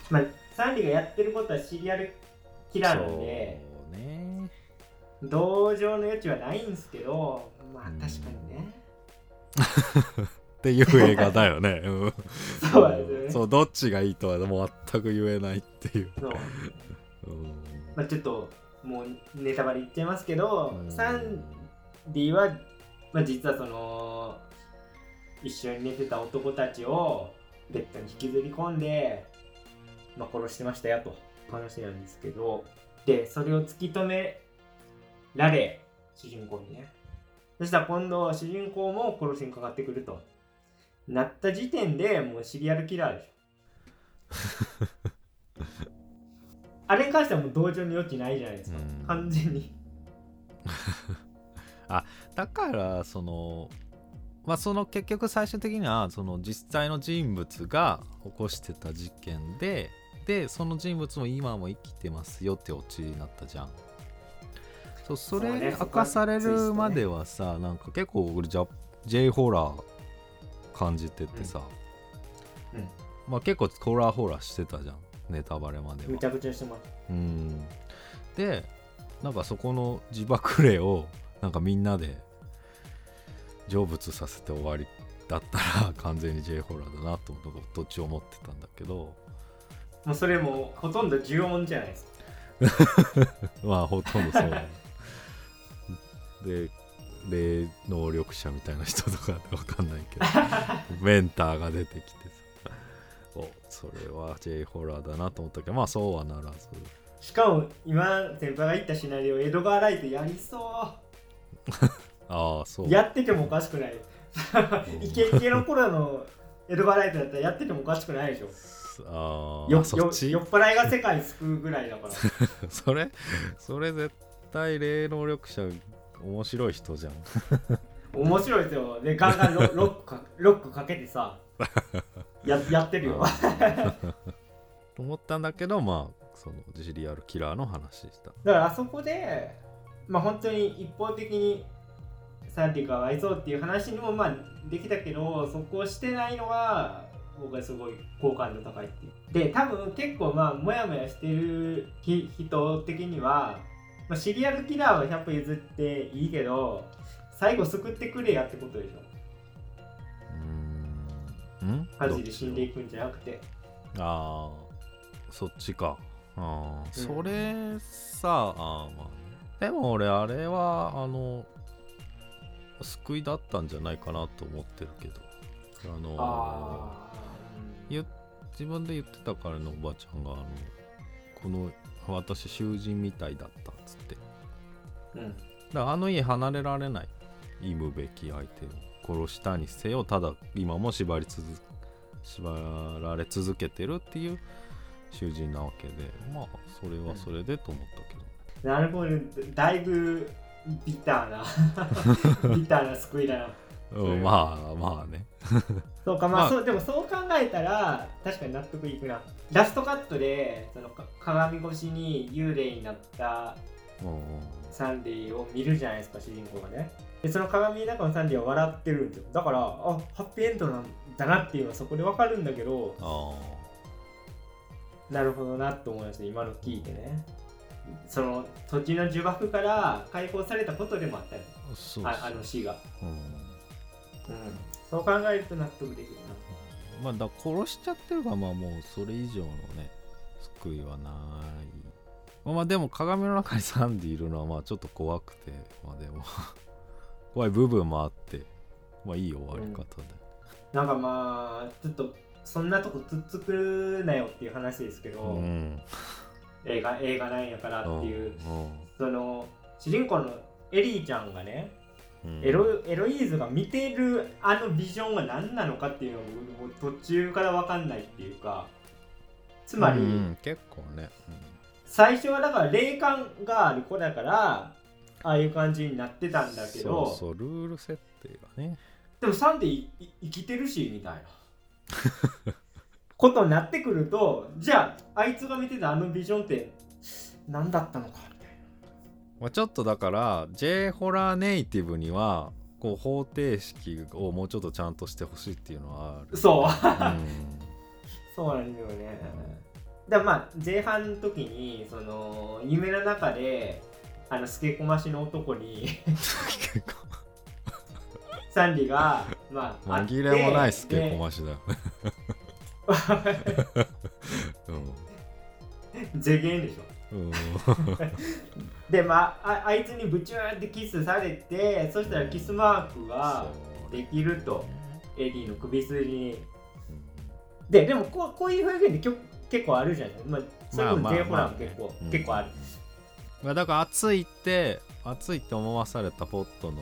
[0.09, 0.23] まあ
[0.55, 2.13] サンディがやってることはシリアル
[2.71, 3.61] キラなーなんで。
[3.91, 4.49] そうね
[5.23, 7.99] 同情の余地はないんですけどまあうん。
[7.99, 8.73] 確かにね。
[10.57, 12.13] っていう映画だよね、 うん、
[12.71, 13.31] そうですよね。
[13.31, 16.31] そうどっちがいいとはもう全く言えないっていう、そう。
[17.27, 17.43] うん。
[17.95, 18.49] まあ、ちょっと
[18.83, 20.91] もうネタバレ言っちゃいますけど、うん。
[20.91, 21.43] サン
[22.07, 22.47] ディは、
[23.11, 24.37] まあ、実はその
[25.43, 27.33] 一緒に寝てた男たちを
[27.69, 29.25] ベッドに引きずり込んで、
[30.15, 31.15] まあ、殺してましたよと。
[31.51, 32.63] 話なんですけど。
[33.05, 34.39] でそれを突き止め
[35.35, 35.81] られ
[36.15, 36.87] 主人公にね。
[37.57, 40.19] そしたら今度主人公も殺しにかかってくると。
[41.07, 45.07] なった時点でもうシリアルキラーでしょ。
[46.87, 49.05] あれに関してはもう同情の余地ないじゃないですか、うん。
[49.07, 49.73] 完全に。
[52.35, 53.69] だからその
[54.45, 59.89] まあその結局最終的にはその実際の人物が起こしてた事件で
[60.25, 63.69] でその人物も今も生きてますよってオチになったじゃん
[65.03, 68.67] そうそれ明かされるまではさ、なんか結構俺ジャ
[69.05, 69.83] J ホラー
[70.73, 71.61] 感じててさ、
[72.73, 72.79] うん。
[72.79, 72.87] うん
[73.27, 74.95] まあ結構ホラーホラーしてたじゃん
[75.29, 76.09] ネタバレまでは。
[76.09, 76.81] むちゃくちゃしてます。
[77.09, 77.65] うん。
[78.35, 78.65] で
[79.21, 81.05] なんかそこの自爆霊を
[81.41, 82.17] なんかみんなで
[83.69, 84.85] 成仏させて終わり
[85.27, 89.13] だったら 完全に J ホラーだなとなんか途中思ってたんだけど。
[90.05, 92.05] もうそれもほとんど呪音じゃないです
[93.15, 93.27] か。
[93.63, 94.49] まあほとんどそう。
[94.49, 94.82] だね
[96.43, 96.69] で
[97.29, 100.25] 霊能力者みたいな人とかわかんないけど
[101.01, 102.01] メンターが出てきて
[102.63, 102.71] さ。
[103.35, 106.67] おそれは J ホラーだなと思ったけどまあそうはならず。
[107.21, 110.99] しかも今先輩が言ったシナリオ江戸川ライトやりそ あ
[112.29, 112.87] あそう。
[112.87, 113.95] うやっててもおかしくない
[115.01, 116.25] イケイケの頃の
[116.67, 118.49] 江戸川ライトだったらやっててもおかしくないでしょ。
[119.07, 120.29] あーよあそっち？
[120.29, 122.13] よ酔っ払いが世界救うぐらいだから。
[122.69, 123.09] それ？
[123.57, 124.13] それ絶
[124.51, 125.63] 対霊能力者
[126.23, 127.13] 面白い人じゃん。
[128.13, 131.39] 面白いですよでガンガンロ ロックかロックかけてさ
[132.45, 133.23] ややってるよ。
[134.95, 138.31] と 思ったんだけどまあそのジリアルキラーの話でした。
[138.43, 139.55] だからあそこで
[140.07, 141.65] まあ本当に一方的に
[142.49, 144.35] サンディがかわいそうっていう話にもまあ
[144.69, 147.05] できたけどそこをしてないのが
[147.39, 149.33] 僕はすごい好感度高いっていう。
[149.33, 153.59] で多分結構まあモヤモヤしてるひ人的には、
[154.13, 156.85] まあ、シリアルキラーは100歩譲っていいけど
[157.31, 158.99] 最後救ってくれやってことでしょ。
[161.63, 161.89] うーんん？
[161.97, 163.39] 火事で死んでいくんじゃなくて。
[163.95, 163.99] ち？
[163.99, 164.51] ああ
[165.31, 165.97] そっちか。
[166.35, 166.93] あー。
[166.93, 169.05] それさあーまあ。
[169.05, 169.11] ね
[169.59, 171.43] でも俺あれはあの
[172.83, 175.19] 救いだったんじゃないかなと思ってるけど。
[175.91, 177.11] あのあ
[177.89, 178.05] 言
[178.51, 180.45] 自分で言ってたからのおばあちゃんがあの
[181.41, 181.71] この
[182.11, 184.15] 私囚人みたいだったっつって。
[184.15, 184.27] だか
[185.15, 185.35] うん
[185.73, 187.07] らあの家離れられない
[187.61, 188.69] 忌むべき相手を
[189.25, 191.47] 殺したにせよただ今も縛り続
[192.23, 194.39] 縛られ続けてるっていう
[195.11, 195.93] 囚人なわけで
[196.33, 196.47] まあ
[196.79, 198.15] それはそれでと思ったけ
[198.63, 199.09] ど、なるほど。
[199.53, 200.29] だいぶ
[200.85, 201.43] ビターな。
[202.55, 203.49] ビターな救いだな。
[203.91, 205.25] うんまあまあね
[206.05, 206.49] そうかまあ、まあ。
[206.49, 209.21] そうでもそう考えたら確かに納得いくな。
[209.51, 213.55] ラストカットでそのか鏡越しに幽霊になった
[214.03, 214.19] うん
[214.71, 216.91] サンディを見るじゃないですか主人公がね。
[217.21, 219.23] でその鏡の中のサンディは笑ってるんですよ。
[219.31, 220.85] だからあハッピーエンドなん
[221.15, 227.23] だなっていうのはそこでわかるんだけどあなるほどなと思いました今の聞いてね。
[228.07, 231.41] その土地の呪縛から解放されたことでもあったり。
[231.71, 233.09] あそうああの死が、うん。
[233.09, 233.17] うん、
[234.93, 236.13] そう考えると納得できる
[237.01, 237.03] な。
[237.03, 239.89] まあだ殺しちゃってるからまあもうそれ以上のね
[240.61, 242.53] 救いはない。
[242.53, 245.51] まあでも鏡の中にサンディいるのはまあちょっと怖くて。
[245.83, 246.23] まあでも
[247.33, 248.43] 怖い部分もあって
[249.03, 250.07] まあいい終わり方で、
[250.71, 252.13] なんかまあちょっと
[252.45, 255.81] そんなとこつっつくなよっていう話ですけど、うん。
[256.65, 258.33] 映画映画なんやからっていう、う
[258.95, 259.47] その
[259.79, 260.31] 主人公の
[260.71, 261.82] エリーちゃんがね、んうん
[262.41, 266.25] エロエロイーズが見てるあのビジョンは何なのかっていうのが
[266.61, 268.67] もう途中から分かんないっていうか
[269.65, 271.09] つまり、うん結構ね、
[271.85, 274.71] 最初はだから霊感がある子だから
[275.23, 278.77] ああいう感じになってたんだうんけどそうそうルール設定がね。
[279.19, 279.89] でもサンデーい
[280.23, 281.21] 生きてるしみたいな。
[283.15, 286.73] ことになってくるとじゃああいつが見てたあのビジョンって
[287.47, 288.32] 何だったのかみたい
[289.43, 296.37] まあ、ちょっとだから J ホラーネイティブにはこう方程式をもうちょっとちゃんとしてほしいっていうのはあなる。
[296.37, 296.63] そう。
[296.63, 296.67] う
[298.37, 299.19] そうなんですよね。
[300.07, 303.83] でまあ前半の時にその夢の中で
[304.29, 305.89] あのスケコマシの男に
[308.51, 311.57] サンディがまあ紛れもないスケでコマシだよ
[316.15, 316.93] ゼゲンでしょ。
[317.13, 317.33] うん、うん、
[318.93, 323.47] でまあああいつにブチューってキスされてそしたらキスマークが
[323.91, 324.65] できると。
[325.17, 326.31] エディの首筋に。
[326.33, 326.39] うん
[327.69, 329.17] ででもこうこういう表現って
[329.49, 330.15] 結構あるじゃない？
[330.27, 332.11] まあそれこそまあまあ J ホラーもまあね結構、うん。
[332.11, 332.47] 結構ある。
[333.43, 336.81] まあだから暑いって暑いって思わされたポットの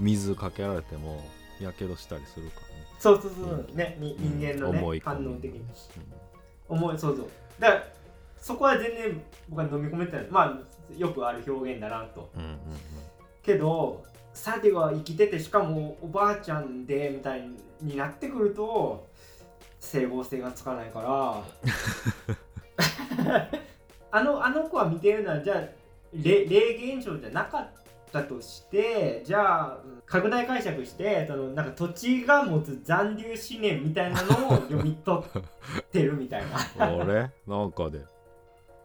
[0.00, 1.22] 水かけられても
[1.60, 2.86] やけどしたりするからね。
[2.98, 5.60] そうそうそう、ねに人間のね、思い込み反応的に。
[6.68, 7.28] 思いそうそう。
[7.58, 7.86] だから
[8.40, 10.26] そこは全然僕は飲み込めてない。
[10.30, 10.58] まあ
[10.96, 12.30] よくある表現だなと。
[12.34, 12.58] うんうんうん。
[13.42, 17.48] けどサティが生きててしかもおばあちゃんでみたい
[17.80, 19.06] になってくると
[19.80, 21.42] 整合性がつかないから。
[24.10, 25.62] あのあの子は見てるのはじゃあ
[26.12, 27.70] 霊霊現象じゃなかっ
[28.12, 36.44] たとしてじゃあ拡大解釈してそのなんか土地が持つ残留思念みたいなのを読み取ってるみたい
[36.78, 36.92] な。
[36.96, 38.00] 俺なんかで。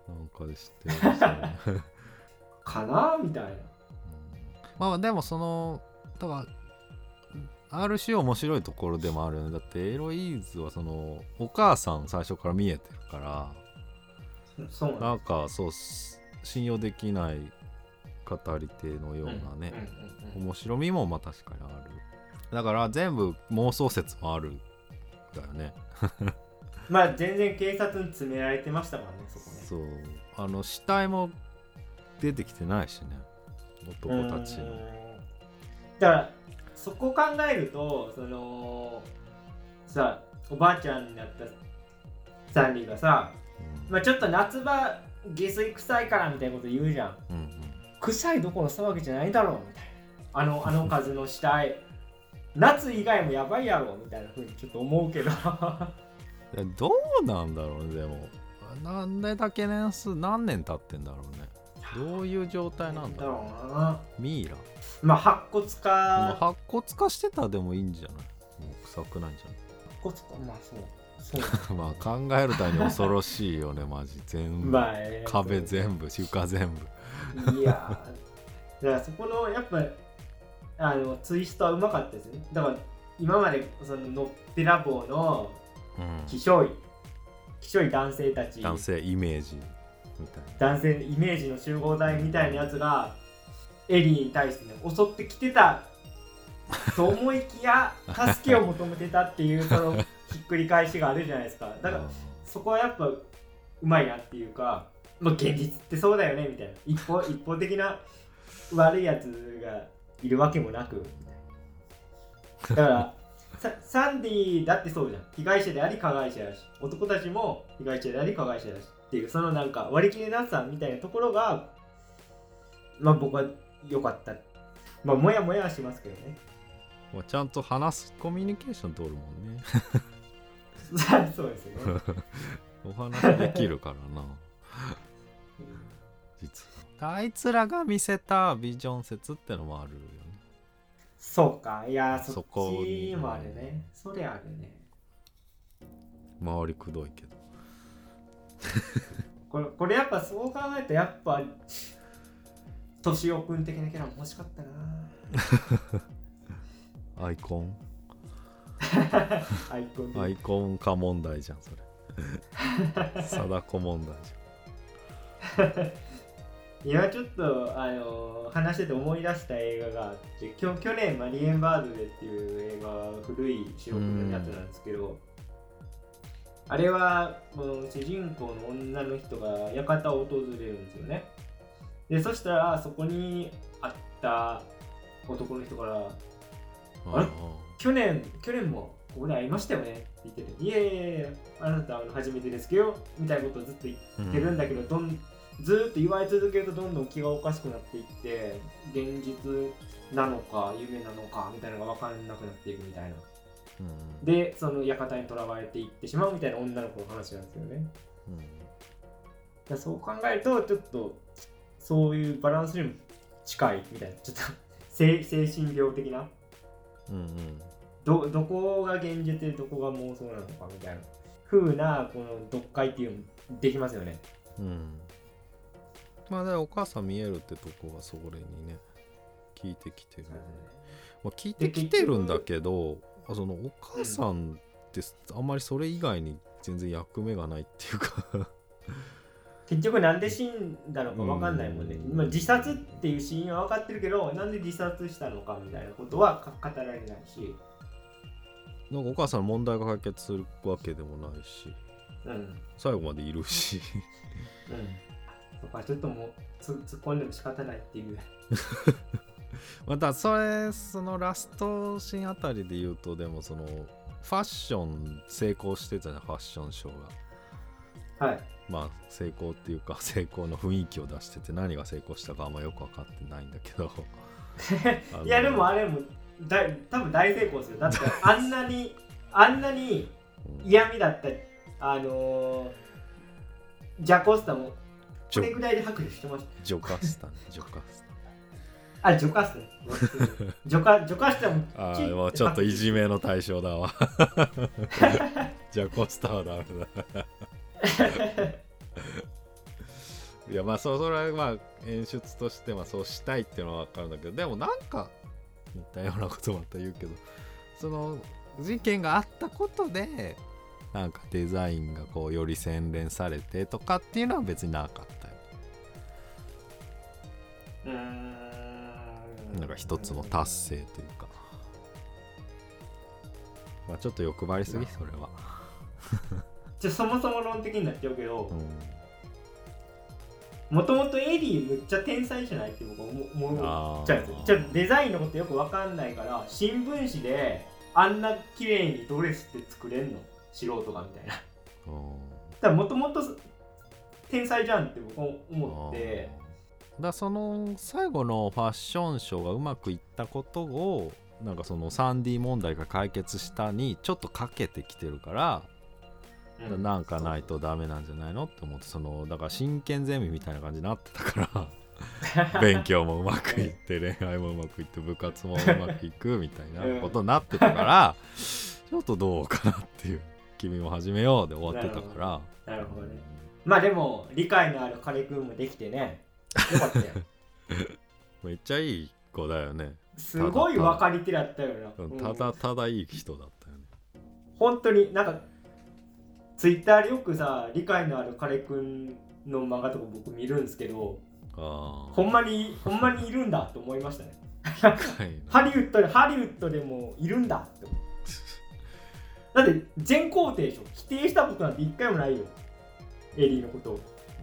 [0.07, 0.95] なんかで知ってる。
[0.95, 1.57] んですよね
[2.63, 3.49] かなみたいな。
[4.79, 5.81] まあでもその
[6.19, 6.45] だか
[7.71, 9.51] らある種面白いところでもあるよね。
[9.51, 13.51] だってエロイーズはそのお母さん最初から見えてるから。
[14.69, 17.51] そうなんかそうす信用できない
[18.25, 19.73] 語り手のようなね、
[20.35, 20.47] うんうんうん。
[20.47, 21.91] 面白みもまあ確かにある。
[22.51, 24.59] だから全部妄想説もある
[25.33, 25.73] だよね。
[26.89, 29.51] まあ全然警察に詰められてましたからねそこね。
[29.61, 30.43] そう。
[30.43, 31.29] あの死体も
[32.21, 33.07] 出てきてないしね。
[33.89, 34.65] 男たちの。
[35.99, 36.29] だから
[36.75, 39.03] そこを考えるとその
[39.87, 41.45] さおばあちゃんになった
[42.53, 43.31] サンディがさ、
[43.85, 43.91] うん。
[43.91, 44.99] まあ、ちょっと夏場
[45.33, 47.17] 下水臭いからみたいなこと言うじゃん。
[47.29, 47.49] うんうん。
[48.01, 49.89] 臭いどころの騒ぎじゃないだろうみたいな。
[50.33, 51.75] あのあの数の死体
[52.55, 55.31] 夏以外もやばいやろみたいなふうにちょっと思うけど。
[56.77, 58.27] どうなんだろうねでも。
[59.35, 61.50] だけ年数何年経ってんだろうね
[61.95, 63.67] どういう状態なんだろう？
[63.73, 64.55] なうミイラ？
[65.01, 68.11] まあ白骨もう化白骨化してたらでもいいんじゃない？
[68.67, 69.43] もう臭くないんじ
[70.03, 70.23] 白骨化？
[70.47, 70.57] まあ
[71.21, 71.73] そう。
[71.75, 74.21] まあ考えるたびに恐ろしいよねマジ。
[74.25, 77.59] 全部、まあえー壁全部床全部。
[77.59, 78.85] いやー。
[78.85, 79.83] だからそこのやっぱ
[80.79, 82.43] あのツイストはうまかったですね。
[82.53, 82.75] だから
[83.19, 85.51] 今までそののっぺらぼうの
[85.99, 86.25] うん。
[86.27, 86.69] きしょい
[87.59, 88.61] きしょい男性たち。
[88.61, 89.59] 男性イメージ
[90.21, 93.15] みたい男性イメージの集合体みたいなやつが
[93.89, 95.83] エリーに対してね襲ってきてた
[96.95, 100.03] と思いきや助けを求めてたっていうそのひ
[100.43, 101.67] っくり返しがあるじゃないですか。
[101.81, 102.09] だなから
[102.45, 103.23] そこはやっぱう
[103.81, 104.85] まいなっていうか、
[105.19, 106.73] まあ、現実ってそうだよねみたいな。
[106.85, 107.99] 一方一方的な
[108.73, 109.25] 悪いやつ
[109.61, 109.83] が
[110.23, 111.05] いるわけもなく
[112.69, 113.13] だから
[113.59, 115.23] ササンディだってそうじゃん。
[115.35, 116.59] 被害者であり加害者だし。
[116.81, 121.67] 男たちも被害者であり加害者だしっていうそのなんか割り切れなさみたいなところが
[122.97, 123.43] まあ僕は
[123.89, 124.33] 良かった。
[125.03, 126.37] まあもやもやはしますけどね。
[127.13, 129.61] まあちゃんと話すコミュニケーション取るもんね。
[131.35, 132.01] そうですよね。
[132.85, 134.25] お話できるからな。
[136.41, 136.65] 実
[137.01, 137.15] は。
[137.15, 140.05] あいつらが見せたビジョン説ってのもあるよね。
[141.17, 141.85] そうか。
[141.85, 143.83] いやそっそこにちもあるね。
[143.93, 144.71] それあるね。
[146.39, 147.40] 周りくどいけど
[149.49, 151.41] これこれやっぱそう考えるとやっぱ
[153.03, 156.01] 敏夫君的なキャラも欲しかったな。
[157.27, 157.75] アイコン？
[159.71, 161.77] アイコンでアイコン化問題じゃんそれ。
[163.23, 164.31] 貞子問題じ
[166.83, 175.17] 今ちょっとあの話してて思い出した映画があって去年マリエンバードでっていう映画古い白黒のやつなんですけど
[176.71, 181.25] あれはもう主人公の女の人が館を訪れるんですよね。
[182.09, 183.51] でそしたらそこに
[183.81, 184.61] 会った
[185.27, 186.07] 男の人から
[187.13, 187.27] あれ？
[187.77, 189.91] 去年去年もここで会いましたよね？
[189.91, 190.07] って
[190.37, 190.87] 言ってていえいえい
[191.23, 193.93] えあなたあの初めてですけどみたいなことをずっと言
[194.29, 195.19] ってるんだけど、どん
[195.61, 198.61] ずーっと言われ続けるとどんどん気がおかしくなっていって
[198.93, 203.15] 現実なのか夢なのかみたいなのが分からなくなっていくみたいな
[204.21, 204.25] うん。
[204.25, 207.75] でその館にとらわれていってしまうみたいな女の子の話なんですよね。
[207.77, 211.15] だからそう考えるとちょっと
[211.79, 212.93] そういうバランスにも
[213.45, 214.15] 近いみたいな。
[214.17, 214.41] ちょっと
[214.89, 216.27] 精精神病的な？
[217.09, 217.61] うんうん。
[218.03, 221.01] どどこが現実でどこが妄想なのかみたいな。
[221.47, 223.23] 風なこの読解っていうのも
[223.59, 224.19] できますよね。
[224.59, 224.65] うん。
[224.65, 225.01] うん
[226.31, 228.77] まあでお母さん見えるってとこがそれにね
[229.53, 230.27] 聞いてきてる、
[231.23, 235.01] まあ、聞いてきてるんだけどあそのお母さんって
[235.33, 238.49] あんまりそれ以外に全然役目がないっていうか。
[239.67, 242.17] 結局なんで死んだのか分かんないもんね、うん。
[242.17, 247.55] まあ、自殺っていう死因は分かってるけどなんで自殺したのかみたいなことはか語られないし。
[248.91, 251.73] なんかお母さんの問題が解決するわけでもないし。
[252.25, 252.31] うん。
[252.31, 253.79] うん最後までいるし。
[255.61, 258.17] とかちょっともうつ突っ込んでも仕方ないっていう
[259.85, 268.27] またそれそのラストシーンあたりで言うとでもそのファッション成功してたじゃんファッションショーが。
[268.27, 268.39] はい。
[268.69, 273.91] まあ成功っていうか 成功の雰囲気を出してて何が成功したかあんまよく分かってないんだけど。
[275.25, 276.01] いやでもあれも
[276.41, 277.79] だ多分大成功ですよ。
[277.81, 278.95] だってあんなに
[279.31, 280.11] あんなに
[280.45, 280.69] うん。
[280.69, 281.27] 嫌味だった
[281.79, 282.71] あのー、
[283.99, 284.71] ジャコスタも
[285.33, 286.63] これぐらいで拍手してました。
[286.63, 288.05] ジョカスタねジョカス
[289.03, 289.59] あジョカスタ
[290.65, 293.93] ジョカジョカスタもタああもうちょっといじめの対象だわ。
[295.71, 296.65] ジャコスタはダメ
[297.15, 297.25] だ。
[300.51, 305.09] いやまあそそれはまあ演出としてまあそうしたいっていうのは分かるんだけどでもなんか
[305.73, 307.11] 似たようなこともまた言うけど
[307.79, 308.17] その
[308.59, 310.35] 事件があったことで
[310.93, 315.33] なんかデザインがこうより洗練されてとかっていうのは別になかったよ。
[317.85, 318.40] うーん
[319.59, 321.27] なんか一つの達成というか。
[323.87, 325.29] まあちょっと欲張りすぎそれは。
[326.79, 328.69] じゃあそもそも論的になっちゃうけどうん。
[330.75, 334.03] もともとエリーむっちゃ天才じゃないって僕は思思あー。
[334.03, 340.19] っちゃうんですよじゃあデザインのことよくわかんないから新聞紙であんな綺麗にドレスって作れんの
[340.53, 341.33] 素人がみたいな。
[341.33, 341.43] だか
[341.87, 342.13] うん
[342.61, 343.21] らもともと
[344.29, 346.29] 天才じゃんって僕は思って
[347.01, 351.11] だその最後のファッションショーがうまくいったことを
[351.43, 355.63] なんかその 3D 問題が解決したにちょっとかけてきてるから、
[356.69, 356.83] うん。
[356.83, 358.43] なんかないとダメなんじゃないの？
[358.43, 361.49] って思ってそのだから真剣ゼミみたいな感じになってたか
[362.53, 370.21] ら 勉強もうまくいって恋愛もうまくいって部活もうまくいくみたいなことになってたからちょっとどうかなっていう
[370.57, 372.73] 君も始めようで終わってたから。
[372.75, 373.07] なるほど。
[373.07, 373.15] ね。
[373.65, 376.21] まあでも理解のある彼君もできてね
[376.73, 377.05] よかったよ。
[378.43, 379.95] めっちゃいい子だよね。
[380.17, 383.83] すごい分かり手だったよな、ただただいい人だったよね。
[384.59, 385.41] 本当になんか
[386.57, 389.15] ツイッターでよくさ理解のある彼くん
[389.47, 391.17] の漫画とか僕見るんですけど
[391.57, 394.33] ああほんまにほんまにいるんだと思いましたね。
[395.49, 397.87] ハリウッドでハリウッドでもいるんだって。
[399.53, 400.81] だって全肯定でしょ。
[400.93, 402.45] 否定したことなんて一回もないよ。
[403.37, 403.99] エリーのことを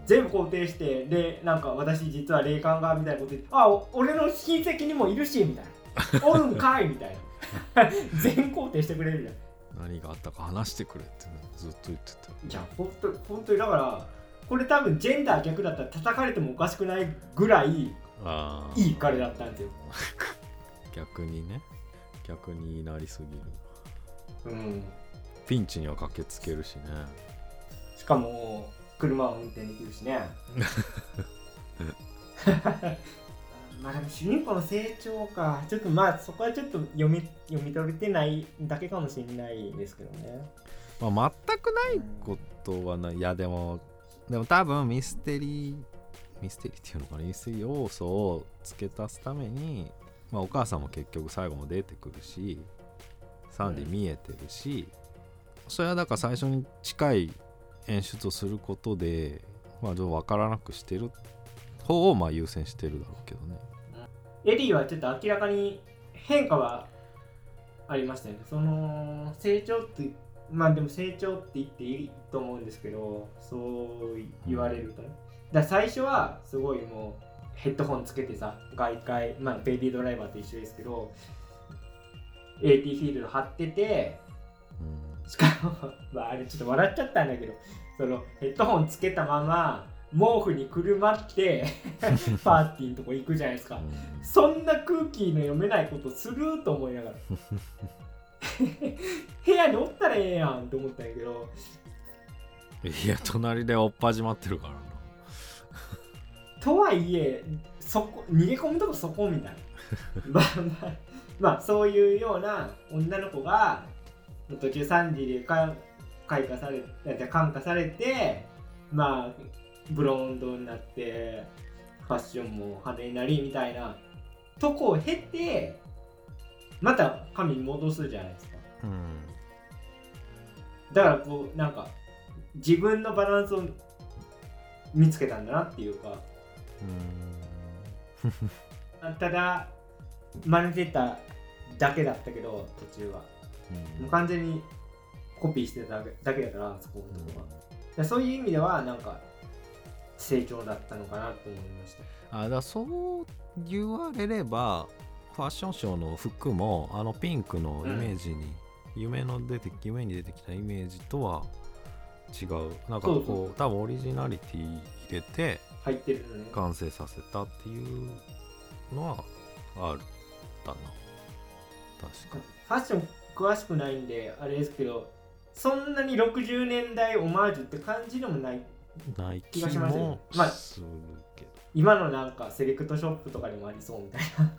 [0.08, 5.70] 全部肯定してでなんか私実は霊感がみたいなこと言ってあお俺の親戚にもいるしみたいな。
[6.26, 7.16] おるんかいみたい
[7.74, 7.90] な。
[8.22, 9.34] 全肯定してくれるじゃん。
[9.86, 12.28] 何があったか話してくれってねずっと言ってた。
[12.28, 14.06] よいや本当本当にだから
[14.48, 17.94] これ多分ジェンダー逆だったら叩かれてもおかしくないぐらい
[18.24, 19.68] ああいい彼だったんですよ。
[20.96, 21.60] 逆にね。
[22.26, 23.22] 逆になりす
[24.44, 24.56] ぎる。
[24.56, 24.84] うん。
[25.46, 26.84] ピンチには駆けつけるしね。
[27.96, 30.20] しかも車を運転できるしね。
[33.82, 40.50] まあでも主人公の成長かちょっとまあそこはちょっと読み読み取れてないだけかもしれないですけどね。
[41.00, 43.16] まあ全くないことはない。
[43.16, 43.78] いやでも
[44.28, 45.76] でも多分ミステリー
[46.42, 47.22] ミステリーっていうのかな。
[47.22, 49.90] ミステリー要素を付け足すために、
[50.32, 52.60] まあ、お母さんも結局最後も出てくるし
[53.50, 54.88] サンディ見えてるし、
[55.68, 57.32] それはだから最初に近い
[57.88, 59.42] 演出をすることで
[59.82, 61.10] まあちょっと分からなくしてる
[61.84, 63.58] 方をまあ優先してるだろうけどね。
[64.44, 65.80] エリーはちょっと明らかに
[66.12, 66.86] 変化は
[67.88, 68.40] ありましたよね。
[68.48, 70.10] その成長って
[70.50, 73.60] まあでも成長って言っていいと思うんですけどそう
[74.46, 75.08] 言われるとね。
[75.52, 77.24] だ最初はすごいもう
[77.54, 81.12] ヘッドホンつけてさ外界まあベイビードライバーと一緒ですけど
[82.62, 84.20] AT フィールド張ってて
[84.80, 87.52] うんしかも、まあ、あれちょっと笑っちゃったんだけど
[87.96, 91.66] そのヘッドホンつけたまま毛布にくるまって
[92.42, 93.76] パーティーのとこ行くじゃないですか。
[93.76, 97.16] うんそんな空気の読めないことすると思いながら。
[99.46, 101.48] 部屋におったらええやんと思ったんやけど。
[102.84, 104.80] いや隣でおっぱじまってるからな。
[106.60, 107.42] とはいえ
[107.80, 109.58] そこ逃げ込むとこそこみたいな。
[110.30, 110.44] まあ
[110.82, 110.92] まあ
[111.40, 113.82] まあそういうような女の子が
[114.56, 115.74] 途中3時でか
[116.26, 116.82] 開花され
[117.16, 118.46] じゃ感化されて
[118.92, 119.42] まあ
[119.90, 121.44] ブロンドになって
[122.06, 123.96] ファッションも派手になりみたいな
[124.58, 125.78] とこを経て
[126.80, 128.56] また髪に戻すじゃないですか。
[128.84, 129.26] うん。
[130.92, 131.88] だからこうなんか
[132.54, 133.62] 自分のバランスを
[134.94, 136.14] 見つけたんだなっていうか。
[139.02, 139.14] うん。
[139.18, 139.68] ただ
[140.44, 141.18] 真似てた
[141.78, 143.22] だけだったけど途中は
[144.00, 144.62] もう完全に
[145.40, 146.04] コピーしてただ
[146.34, 147.58] けだからそこのとこは、だか
[147.96, 149.20] らそういう意味ではなんか
[150.16, 151.96] 成長だったのかなと思いまし
[152.30, 152.38] た。
[152.40, 153.26] あだそう
[153.68, 154.86] 言われれば
[155.32, 158.52] ファッションショーの服もあのピンクのイメージに、
[158.96, 161.44] 夢の出て夢に出てきたイメージとは
[162.40, 162.72] 違う。
[162.90, 168.10] なんかこう多分オリジナリティ入れて入ってる完成させたっていう
[168.92, 169.24] のは
[169.76, 170.00] ある。
[170.66, 170.78] だな。
[172.00, 172.38] 確か
[172.68, 173.08] ファッション
[173.38, 175.08] 詳しくないんであれですけど
[175.54, 178.62] そんなに60年代オマージュって感じでもないに
[179.16, 180.18] ない気気がしますね。
[180.34, 180.52] まあ
[181.74, 184.44] 今のなんかセレクトショップとかにもありそうみたいな。
[184.46, 184.52] だ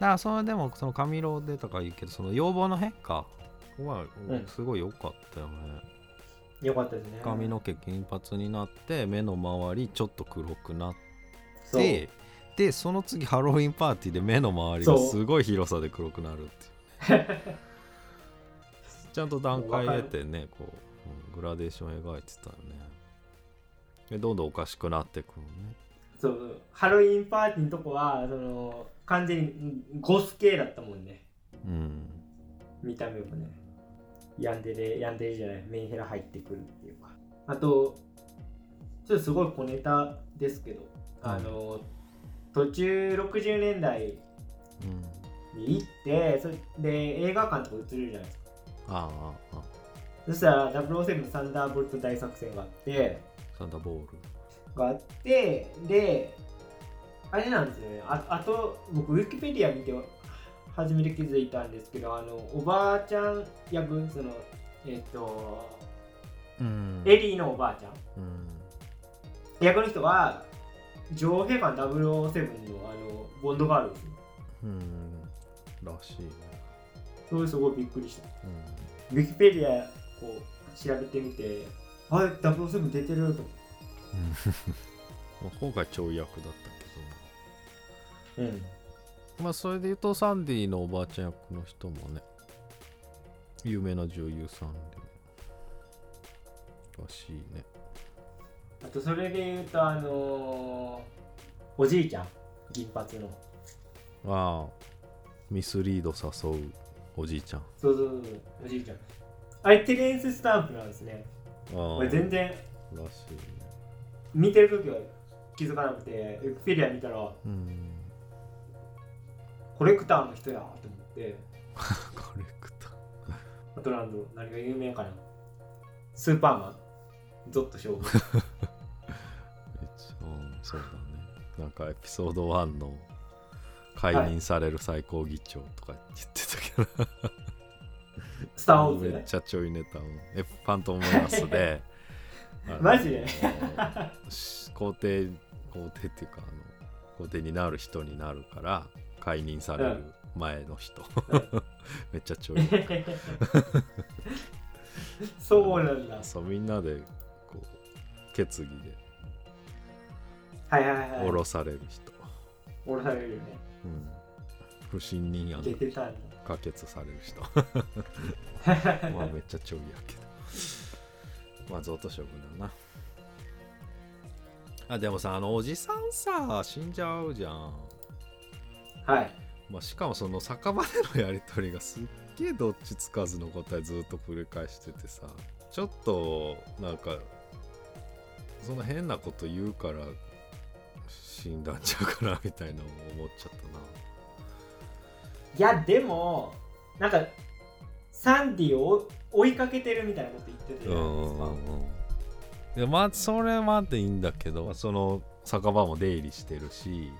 [0.00, 3.26] からそれでもその髪色でとか言うけどその要望の変化
[3.78, 4.46] はうん。
[4.46, 5.52] すごい良かったよね、
[6.62, 7.20] よかったですね。
[7.24, 10.94] 髪の毛金髪になって目の周りちょっっと黒くなっ
[11.72, 12.08] て
[12.56, 16.75] でその次ハロウィンパーティーで目の周りがすごい広さで黒くなるっていう
[19.12, 20.86] ちゃんと段階得てねこう、うん
[21.36, 22.80] グラデーション描いてたよね。
[24.08, 25.48] でどんどんおかしくなってくるね。
[26.18, 31.22] そうハロウィンパーティーのとこはその完全にゴス系だったもんね。
[31.64, 32.08] うん。
[32.82, 33.48] 見た目もね。
[34.38, 35.64] ヤンデレヤンデレじゃない。
[35.68, 37.10] メンヘラ入ってくるっていうか。
[37.46, 37.96] あと
[39.06, 40.82] ちょっとすごい小ネタですけど、
[41.22, 41.80] あの
[42.54, 44.18] 途中60年代
[44.82, 45.02] うん
[45.56, 48.50] に行ってそれで映画館とか映るじゃないですか。
[48.88, 49.10] あ
[49.52, 49.62] あああ
[50.26, 53.20] そしたら007サンダーボルト大作戦があって
[53.58, 54.06] サンダーボール。
[54.74, 56.34] があってで
[57.30, 58.02] あれなんですよね。
[58.06, 59.94] ああと僕ウィキペディア見て
[60.74, 64.30] 初めて気づいたんですけどあのおばあちゃん役その
[64.86, 65.76] えっ、と
[66.60, 67.02] うん。
[67.04, 67.92] エリーのおばあちゃん。
[68.18, 68.46] うん。
[69.60, 70.44] 役の人は
[71.12, 74.10] 女王陛下の007のあのボンドガールですよ。
[74.64, 75.15] うん
[75.86, 76.28] らしいね。
[77.30, 78.28] それすごいびっくりした。
[79.10, 79.18] うん。
[79.18, 79.84] ウィキペディア
[80.20, 80.42] こう
[80.78, 81.66] 調べてみて
[82.10, 83.42] あ007出てると。
[85.42, 86.56] まあ今回ちょい役だった
[88.36, 88.60] けうん。
[88.62, 88.66] ど
[89.40, 92.22] まあそれで言うとサンディのおばあちゃん役の人もね
[93.64, 94.78] 有名な女優さんで
[97.02, 97.64] らしいね。
[98.84, 101.02] あとそれで言うとあのー
[101.78, 102.28] おじいちゃん？
[102.72, 103.28] 銀髪の。
[104.28, 104.66] ああ
[105.50, 106.72] ミスリード誘う
[107.16, 107.62] おじいちゃん。
[107.76, 108.22] そうそうそう
[108.64, 108.96] おじいちゃん。
[109.62, 111.24] あれテレンススタンプなんですね。
[111.74, 112.48] ああ俺全然
[112.92, 113.34] らしい。
[113.34, 113.38] ね
[114.34, 114.96] 見てる時は
[115.56, 117.68] 気づかなくてウィキペディア見たらうん。
[119.78, 121.36] コレクターの人やと思って。
[122.14, 122.90] コレクター。
[123.76, 125.12] あとなんだろう何が有名かな。
[126.14, 126.76] スーパーマン
[127.50, 128.02] ゾッと勝負。
[130.22, 130.92] うんそうだね。
[131.58, 132.94] なんかエピソード1の
[133.96, 137.08] 解任される最高議長とか言ってたけど、
[138.54, 139.14] スター・ウォーズね。
[139.14, 140.02] めっちゃちょいネタを。
[140.36, 141.82] エファントムメナスで。
[142.80, 143.26] マジで？
[144.28, 145.26] し皇帝
[145.72, 146.46] 皇帝っていうかあの
[147.16, 148.86] 皇帝になる人になるから
[149.20, 151.02] 解任される前の人、
[152.12, 152.58] めっちゃちょい。
[155.38, 156.22] そうなんだ。
[156.22, 156.96] そうみんなで
[157.48, 158.94] こう決議で
[160.68, 161.26] はいはいはい。
[161.28, 162.12] 降ろされる人、
[162.84, 163.42] 降ろされるよね。
[163.46, 163.65] うん、
[164.90, 166.36] 不信任案出てたんだ。
[166.46, 167.40] 可決される人。
[169.12, 170.20] まあめっちゃちょいやけど。
[171.70, 172.72] まあ贈答処分だな。
[174.88, 177.74] あでもさあのおじさんさ死んじゃうじゃん、
[179.04, 179.46] はい。
[179.68, 182.04] まあ、しかもその酒場でのやり取りがすっ
[182.38, 185.26] げえどっちつかずの答えずっと繰り返しててさ
[185.72, 187.18] ちょっとなんか
[188.62, 190.06] そんな変なこと言うから
[191.08, 192.82] 死んだんちゃうかなみたいなの
[193.14, 193.80] 思っちゃったな。
[195.74, 196.52] いやでも
[196.98, 197.22] なんか
[198.12, 201.52] サンディを追いかけてるみたいなこと言ってたじゃないですか、
[202.76, 207.12] いやまあそれまでいいんだけどその酒場も出入りしてるし。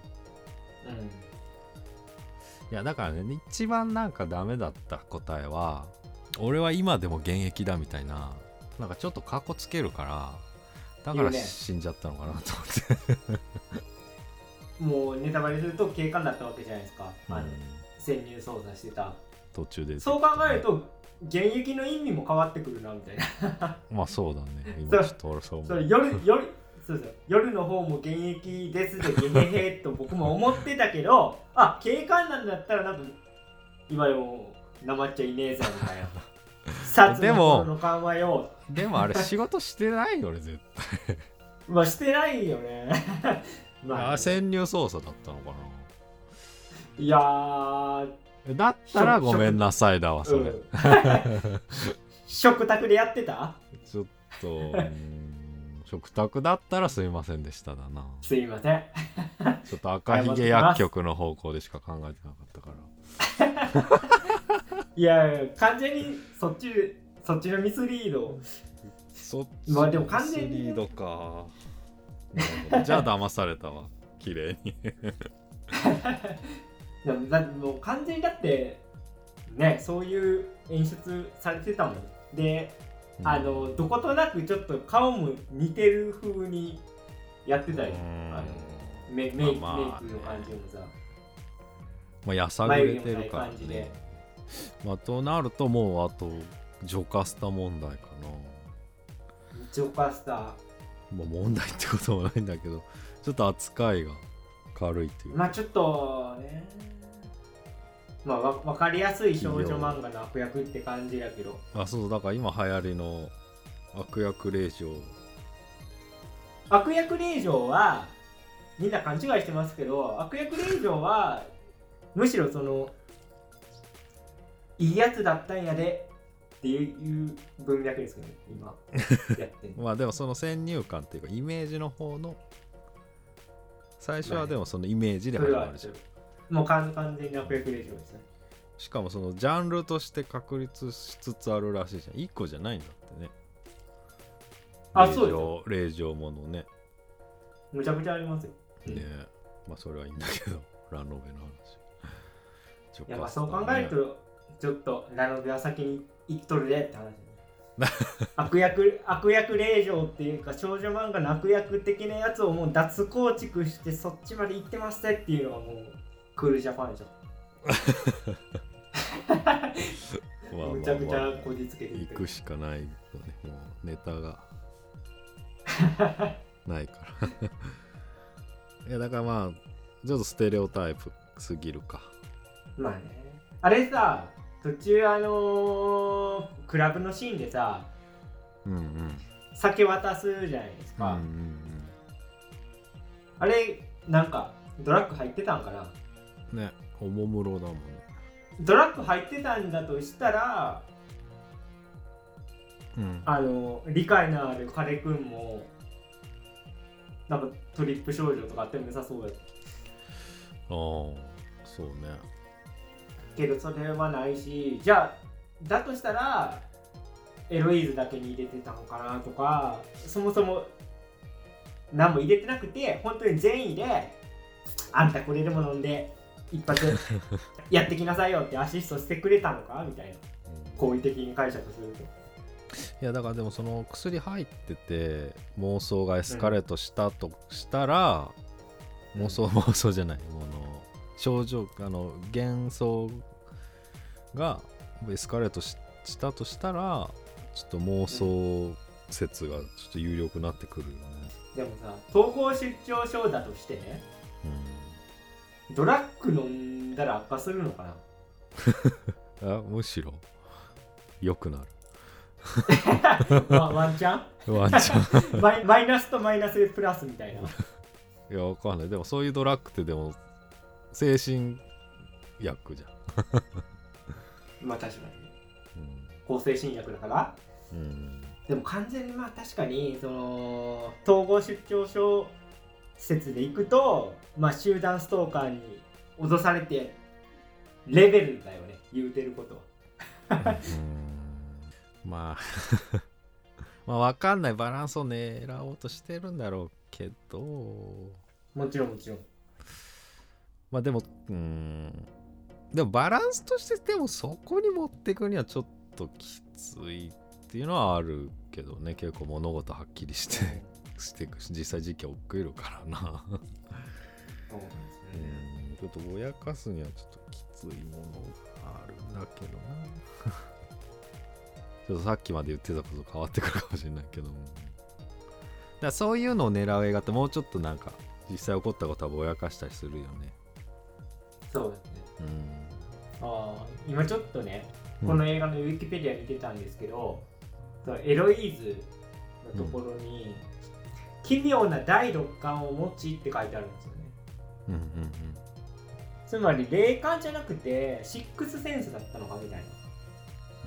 [2.68, 5.86] いやだからね一番なんかダメだった答えは
[6.38, 8.32] 俺は今でも現役だみたいな
[8.80, 10.32] なんかちょっとカッコつけるから
[11.06, 13.38] だから死んじゃったのかなと思って、
[14.80, 17.76] うん、もうネタバレすると警官だったわけじゃないですか、あのうん
[18.06, 19.12] 潜入捜査してた。
[19.52, 19.98] 途中で。
[19.98, 20.80] そう考えると
[21.26, 23.16] 現役の意味も変わってくるなみたい
[23.60, 23.76] な。
[23.90, 24.48] まあそうだね。
[24.78, 26.44] 今ちょっと俺そう思そうれ夜夜
[26.86, 27.14] そうそう。
[27.26, 33.10] 夜の方も現役ですでゲヘヘと僕も思ってたけどあ警官なんだったらなんか
[33.90, 34.52] 今でも
[34.84, 36.08] なまっちゃいねえぞみたいな。
[36.84, 40.58] 殺でもの頃の緩和よでもあれ仕事してないよね絶
[41.06, 41.16] 対。
[41.68, 42.88] まあしてないよね。
[43.84, 44.12] まあ。
[44.12, 45.56] あ潜入捜査だったのかな。
[46.98, 48.10] いやー
[48.56, 50.62] だったらごめんなさいだわそれ、うん。
[52.26, 53.54] 食卓でやってた？
[53.84, 54.06] ちょっ
[54.40, 54.72] と
[55.84, 58.06] 食卓だったらすいませんでしただな。
[58.22, 58.84] すいません。
[59.64, 64.06] ちょっと赤ひげ薬局の方向でしか考えてなかったから。
[64.96, 66.96] いやいや完全にそっち
[67.26, 68.38] そっちのミスリード。
[69.12, 70.58] そっちまあでも完全にね。
[70.58, 71.46] ミスリードか。
[72.84, 73.86] じゃあ騙されたわ。
[74.20, 74.76] 綺麗に。
[77.04, 78.78] でもだもう完全にだって
[79.56, 81.96] ねそういう演出されてたもん。
[82.32, 82.70] で、
[83.24, 86.78] あのどことなくちょっと顔も似てる風に
[87.44, 88.34] やってたよ、うん。
[88.36, 88.46] あの
[89.10, 90.78] メメイク、まあまあメイクの感じもさ。
[92.24, 93.90] まあやさぐれてるからね。
[94.84, 96.30] まあとなるともうあと
[96.84, 98.16] ジョカスタ問題か
[99.72, 102.82] ジョカスタまあ問題ってこともないんだけど
[103.22, 104.12] ちょっと扱いが
[104.74, 105.32] 軽いっていう。
[105.32, 106.64] かまあちょっとね。
[108.24, 111.58] まあわ分かりやすい少女漫画の悪役って感じだけど。
[111.74, 112.10] あそうそう。
[112.10, 113.28] だから今流行りの
[113.94, 114.86] 悪役令嬢。
[116.68, 118.06] 悪役令嬢は
[118.78, 121.44] みんな勘違いしてますけど悪役令嬢は
[122.14, 122.88] むしろその
[124.78, 126.05] いいやつだったんやで
[126.66, 128.74] っていう文脈ですけどね今
[129.38, 132.34] やってる まあでもその先入観っていうかイメージの方の
[134.00, 135.94] 最初はでもそのイメージで始まるじゃん。
[136.54, 138.20] もう完完全に悪役令嬢ですね
[138.78, 142.16] しかもそのジャンルとして確立しつつあるらしいじゃん。
[142.16, 143.30] 1個じゃないんだってね。
[144.92, 145.62] あそうですよ。
[145.66, 146.66] 令嬢ものね。
[147.72, 148.52] むちゃくちゃありますよ。
[148.86, 149.02] ね
[149.66, 150.60] まあそれはいいんだけど
[150.90, 153.10] ラノベの話。
[153.10, 154.25] やまあそう考えると
[154.58, 157.18] ちょっとラノベは先に行っとるでって話ね。
[158.36, 165.84] 悪役悪役令嬢っていうか少女漫画の悪役的なやつをもう脱構築してそっちまで行ってますってっていうのがもう
[166.34, 167.06] クールジャパンでしょ。
[170.56, 172.90] むちゃくちゃこじつけて行くしかないよね。
[173.42, 173.50] も
[173.84, 174.38] うネタが。
[176.66, 177.28] ないから。
[178.88, 182.00] いやだからまあちょっとステレオタイプすぎるか。
[182.78, 183.02] まあね。
[183.60, 184.24] あれさ
[184.66, 187.86] 途中あのークラブのシーンでさ
[188.66, 189.16] うんうん
[189.54, 191.56] 酒渡すじゃないですか、うんうん
[193.38, 194.50] あれなんか
[194.80, 195.86] ドラッグ入ってたんかな。
[196.52, 197.80] うんねおもむろだもんね。
[198.62, 200.82] ドラッグ入ってたんだとしたら
[202.96, 203.22] うん。
[203.26, 205.66] あの理解のある彼くんも
[207.28, 209.34] なんかトリップ少女とかあっても良さそうだああ
[211.64, 212.35] そうね
[213.36, 215.16] けどそれはないしじゃあ
[215.62, 216.60] だとしたら
[217.48, 220.64] エロイーズだけに入れてたのかなとかそもそも
[221.92, 223.84] 何も入れてなくて本当に善意で
[224.92, 226.12] あんたこれでも飲んで
[226.52, 226.84] 一発
[227.70, 230.14] やってきなさいよってアシストしてくれたのかみたいな
[230.76, 232.02] 好意的に解釈すると。
[233.00, 238.30] いやだからでもその薬入ってて妄想がエスカレートしたとしたら、
[239.16, 240.75] 妄想妄想じゃないもの
[241.16, 243.10] 症状あの幻想
[244.34, 244.60] が
[245.10, 247.10] エスカレートししたとしたら
[247.54, 248.76] ちょっと妄想
[249.10, 251.00] 説がちょっと有力になってくるよね、
[251.56, 254.02] でもさ統合失調症だとしてね
[255.74, 257.82] ドラッグ飲んだら悪化するのか
[259.42, 259.48] な？
[259.48, 260.14] うん、あむしろ
[261.20, 261.64] 良くなる。
[263.48, 265.38] ワワンチャワンチャン。
[265.38, 267.40] ン マイマイナスとマイナスでプラスみたいな。
[267.40, 267.44] い
[268.30, 268.88] やわかんない。
[268.88, 270.14] でもそういうドラッグってでも
[270.96, 271.58] 精神
[272.40, 272.88] 薬じゃん
[274.66, 275.12] まあ確かに。
[276.26, 277.36] 抗精神薬だから。
[277.70, 282.28] うん、うんでも完全にまあ確かに、その、統合失調症
[282.96, 285.82] 説でいくと、まあ集団ストーカーに
[286.18, 286.94] 脅されて、
[287.86, 289.60] レベルだよね、言うてること
[290.34, 290.40] は。
[290.40, 293.00] うんまあ
[293.84, 298.12] まあ分かんないバランスを狙おうとしてるんだろうけども
[298.70, 299.18] ちろんもちろん。
[300.70, 302.06] まあでもうん。
[302.72, 307.12] でもバランスとしてでもそこに持っていくにはちょっときついっ
[307.48, 308.94] ていうのはあるけどね。
[308.94, 310.62] 結構物事はっきりして
[310.98, 313.24] していくし実際時期は送るからな。
[313.28, 313.62] そうです
[315.14, 315.76] うん。
[315.76, 319.64] ちょっとぼやかすにはちょっときついものがあるんだけどな。
[321.86, 324.28] ちょっとさっきまで言ってたこと変わってくるかもしれないけど。
[324.28, 324.38] だか
[325.82, 327.92] らそういうのを狙う映画ってもうちょっとなんか
[328.30, 330.32] 実際起こったことはぼやかしたりするよね
[331.56, 331.84] そうです
[332.20, 332.26] ね。
[333.22, 334.66] うんああ、今ちょっとね、
[335.02, 337.22] うんこの映画のウィキペディア見てたんですけど、
[337.84, 338.82] そのエロイーズ
[339.58, 340.34] のところに、
[341.22, 343.98] 奇妙な第六感を持ちって書いてあるんですよね。
[344.68, 345.12] うんうんうん
[346.26, 349.64] つまり霊感じゃなくてシックスセンスだったのかみたいな。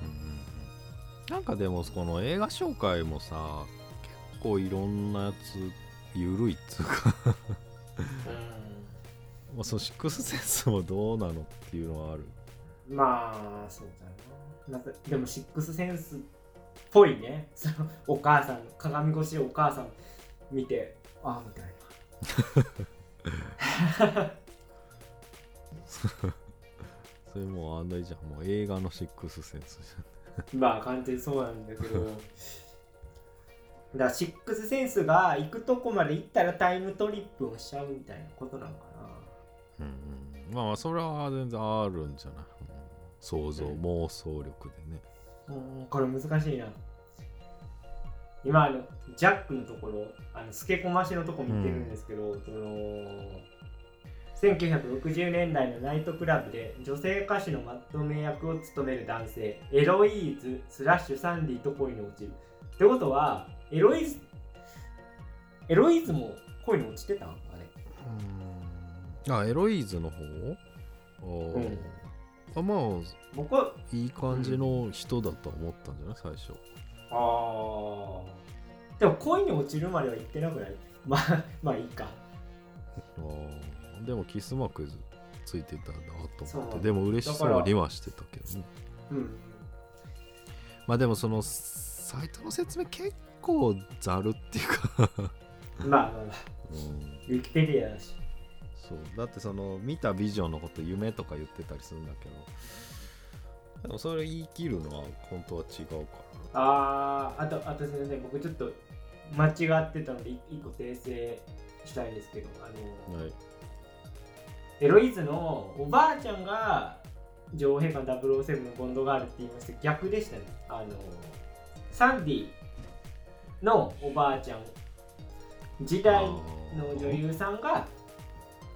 [0.02, 0.40] うんうんうん
[1.28, 3.64] なんかでもこの映画紹介もさ
[4.32, 7.14] 結構いろんなやつゆるいっつうか
[9.54, 12.24] まあそのシックスセンスもどうなのっていうのはある
[12.88, 14.06] まあ、そうだ
[14.68, 14.78] な。
[14.78, 16.18] なんかでもシックスセンスっ
[16.90, 17.48] ぽいね。
[17.54, 19.88] そのお母さん、鏡越しでお母さん
[20.50, 21.64] 見て、ああ、みたい
[24.16, 24.30] な。
[27.32, 29.78] それもうあんなじゃんもう映画のシックスセンス
[30.50, 32.14] じまあ完全にそうなんだけどだか
[33.94, 38.89] らシックスセンスが行くとこまで行ったらタイムトリップをしちゃうみたいなことなのかゃん、
[39.80, 42.44] うんうん、まあまあそれは全然あるんじゃない、うん。
[43.20, 43.80] 想像、うん。
[43.80, 45.00] 妄想力でね。
[45.48, 46.66] なうんこれ難しいな。
[48.44, 48.80] 今あの
[49.16, 53.04] ジャックのところあの透け込ましのとこ見てるんですけど、その
[54.40, 62.32] 1960年代のナイトクラブで女性歌手のまとめ役を務める男性エロイーズスラッシュサンディと恋に落ちる。
[62.74, 64.18] ってことはエロイーズ
[65.68, 67.66] エロイーズも恋に落ちてたんあれ
[69.28, 70.24] あエロイーズの方？
[71.22, 71.78] うん。
[72.56, 72.78] あまあ
[73.34, 76.16] 僕はいい感じの人だと思ったんじゃない？
[76.16, 76.52] 最初。
[77.10, 78.24] あー。
[78.98, 80.74] でも恋に落ちるまでは言ってなくない？
[81.06, 82.06] まあ まあいいか。
[83.18, 84.06] あー。
[84.06, 84.88] でもキスマーク
[85.44, 86.00] ついてたんだ
[86.38, 86.78] と思って。
[86.80, 88.64] でも嬉しそうにはしてたけどね。
[89.10, 89.30] うん。
[90.86, 95.10] まあでもそのサイトの説明結構ざるっていうか、
[95.78, 96.10] まあまあまあ。
[96.72, 98.14] うん、ウィキペディアだし
[98.88, 98.98] そう。
[99.16, 102.34] だってその見たビジョンのこと夢とか言ってたりするんだけど。
[103.82, 106.06] でもそれ言い切るのは本当は違うか
[106.52, 108.70] あーあとあとすみません僕ちょっと
[109.34, 109.50] 間違
[109.82, 111.40] ってたのでい一個訂正
[111.84, 112.68] したいんですけどあ
[113.10, 113.32] の、らはい。
[114.80, 116.98] エロイズのおばあちゃんが
[117.54, 120.42] 女王陛下の007のボンドガールって言いました逆でしたね。
[120.68, 120.86] あの
[121.90, 122.48] サンディ
[123.62, 124.60] のおばあちゃん。
[125.82, 126.40] 時代の
[126.98, 127.86] 女優さんが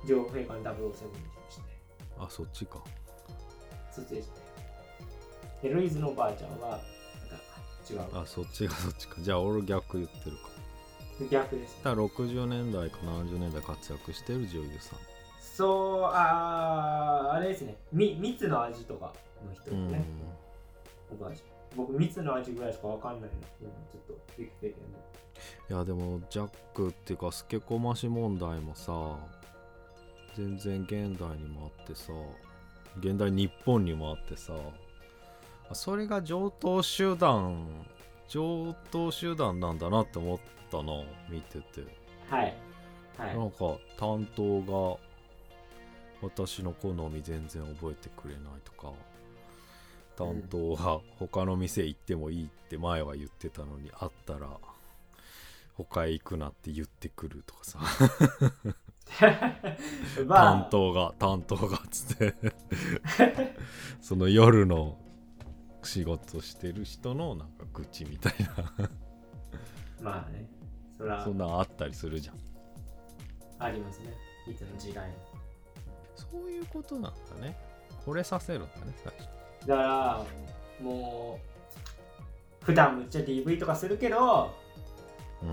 [0.06, 1.68] 女王陛下の007にしましたね。
[2.18, 2.78] あそっちか。
[3.90, 4.40] そっちでしたね
[5.62, 6.84] エロイズのおばあちゃんはなんか
[7.90, 8.00] 違う。
[8.12, 9.16] あそっちがそっちか。
[9.20, 10.42] じゃあ俺逆言ってるか。
[11.30, 11.80] 逆ですね。
[11.84, 14.98] だから60年代か70年代活躍してる女優さん。
[15.40, 17.76] そうあーあれですね。
[17.92, 19.12] み蜜の味とか
[19.46, 19.88] の人ですうん。
[19.90, 20.04] ね、
[21.12, 21.54] おばあちゃん。
[21.76, 23.26] 僕蜜の味ぐらいしかわかんないの、
[23.62, 29.18] うん、ちょっとウィキペディいやでもジャックっていうかスケコマシ問題もさ
[30.36, 32.12] 全然現代にもあってさ
[32.98, 34.52] 現代日本にもあってさ
[35.70, 37.66] あそれが上等集団
[38.28, 40.38] 上等集団なんだなって思っ
[40.70, 40.92] たな
[41.28, 41.84] 見てて。
[42.30, 42.54] アはい。
[43.18, 43.36] はい。
[43.36, 44.98] なんか担当が
[46.22, 48.92] 私の好み全然覚えてくれないとか
[50.16, 54.48] 担当は他の店行ってもいいって前は言ってたのに会ったら
[55.76, 57.78] 他へ行くなって言ってくるとかさ
[60.26, 62.34] ま担あ当が担当がつって。
[64.00, 64.98] その夜の
[65.82, 68.88] 仕事してる人のなんか愚痴みたいな。
[70.00, 70.48] まあね。
[70.98, 71.24] そら。
[71.24, 72.38] そんなんあったりするじゃん。
[73.58, 74.12] ありますね。
[74.46, 75.14] いつの時代も
[76.16, 77.56] そういうことなんだね。
[78.04, 79.68] 惚れさせるんだね最初。
[79.68, 80.24] だから
[80.82, 81.40] も
[82.62, 84.54] う普段むっちゃ DV とかするけど
[85.42, 85.50] うん。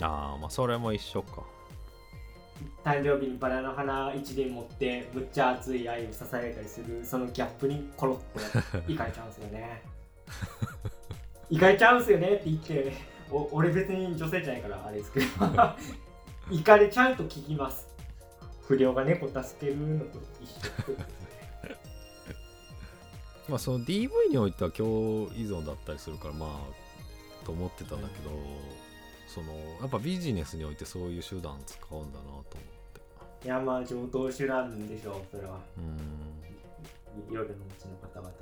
[0.00, 1.42] ああまあそれも一緒か
[2.84, 9.82] 誕生日にバラの花一輪持ってむっちゃ熱い愛を支えたりするそのギャップにコロッといかれちゃうんですよね。
[11.50, 12.92] いかれちゃうんすよねって言って
[13.30, 15.26] お俺別に女性じゃないからあれですけど。
[16.50, 17.86] いかれちゃうと聞きます。
[18.66, 20.94] 不良が猫助けるのと一緒。
[23.48, 28.30] まあその DV においては共依存だったりするからまあと思ってたんだけど、
[29.28, 32.44] そのやっぱビジネスにおいてそういう手段使うんだなと思っ
[33.42, 33.46] て。
[33.46, 35.60] いやまあ上等手段でしょうそれは。
[35.76, 37.34] うん。
[37.34, 38.34] 夜のうちの方々の。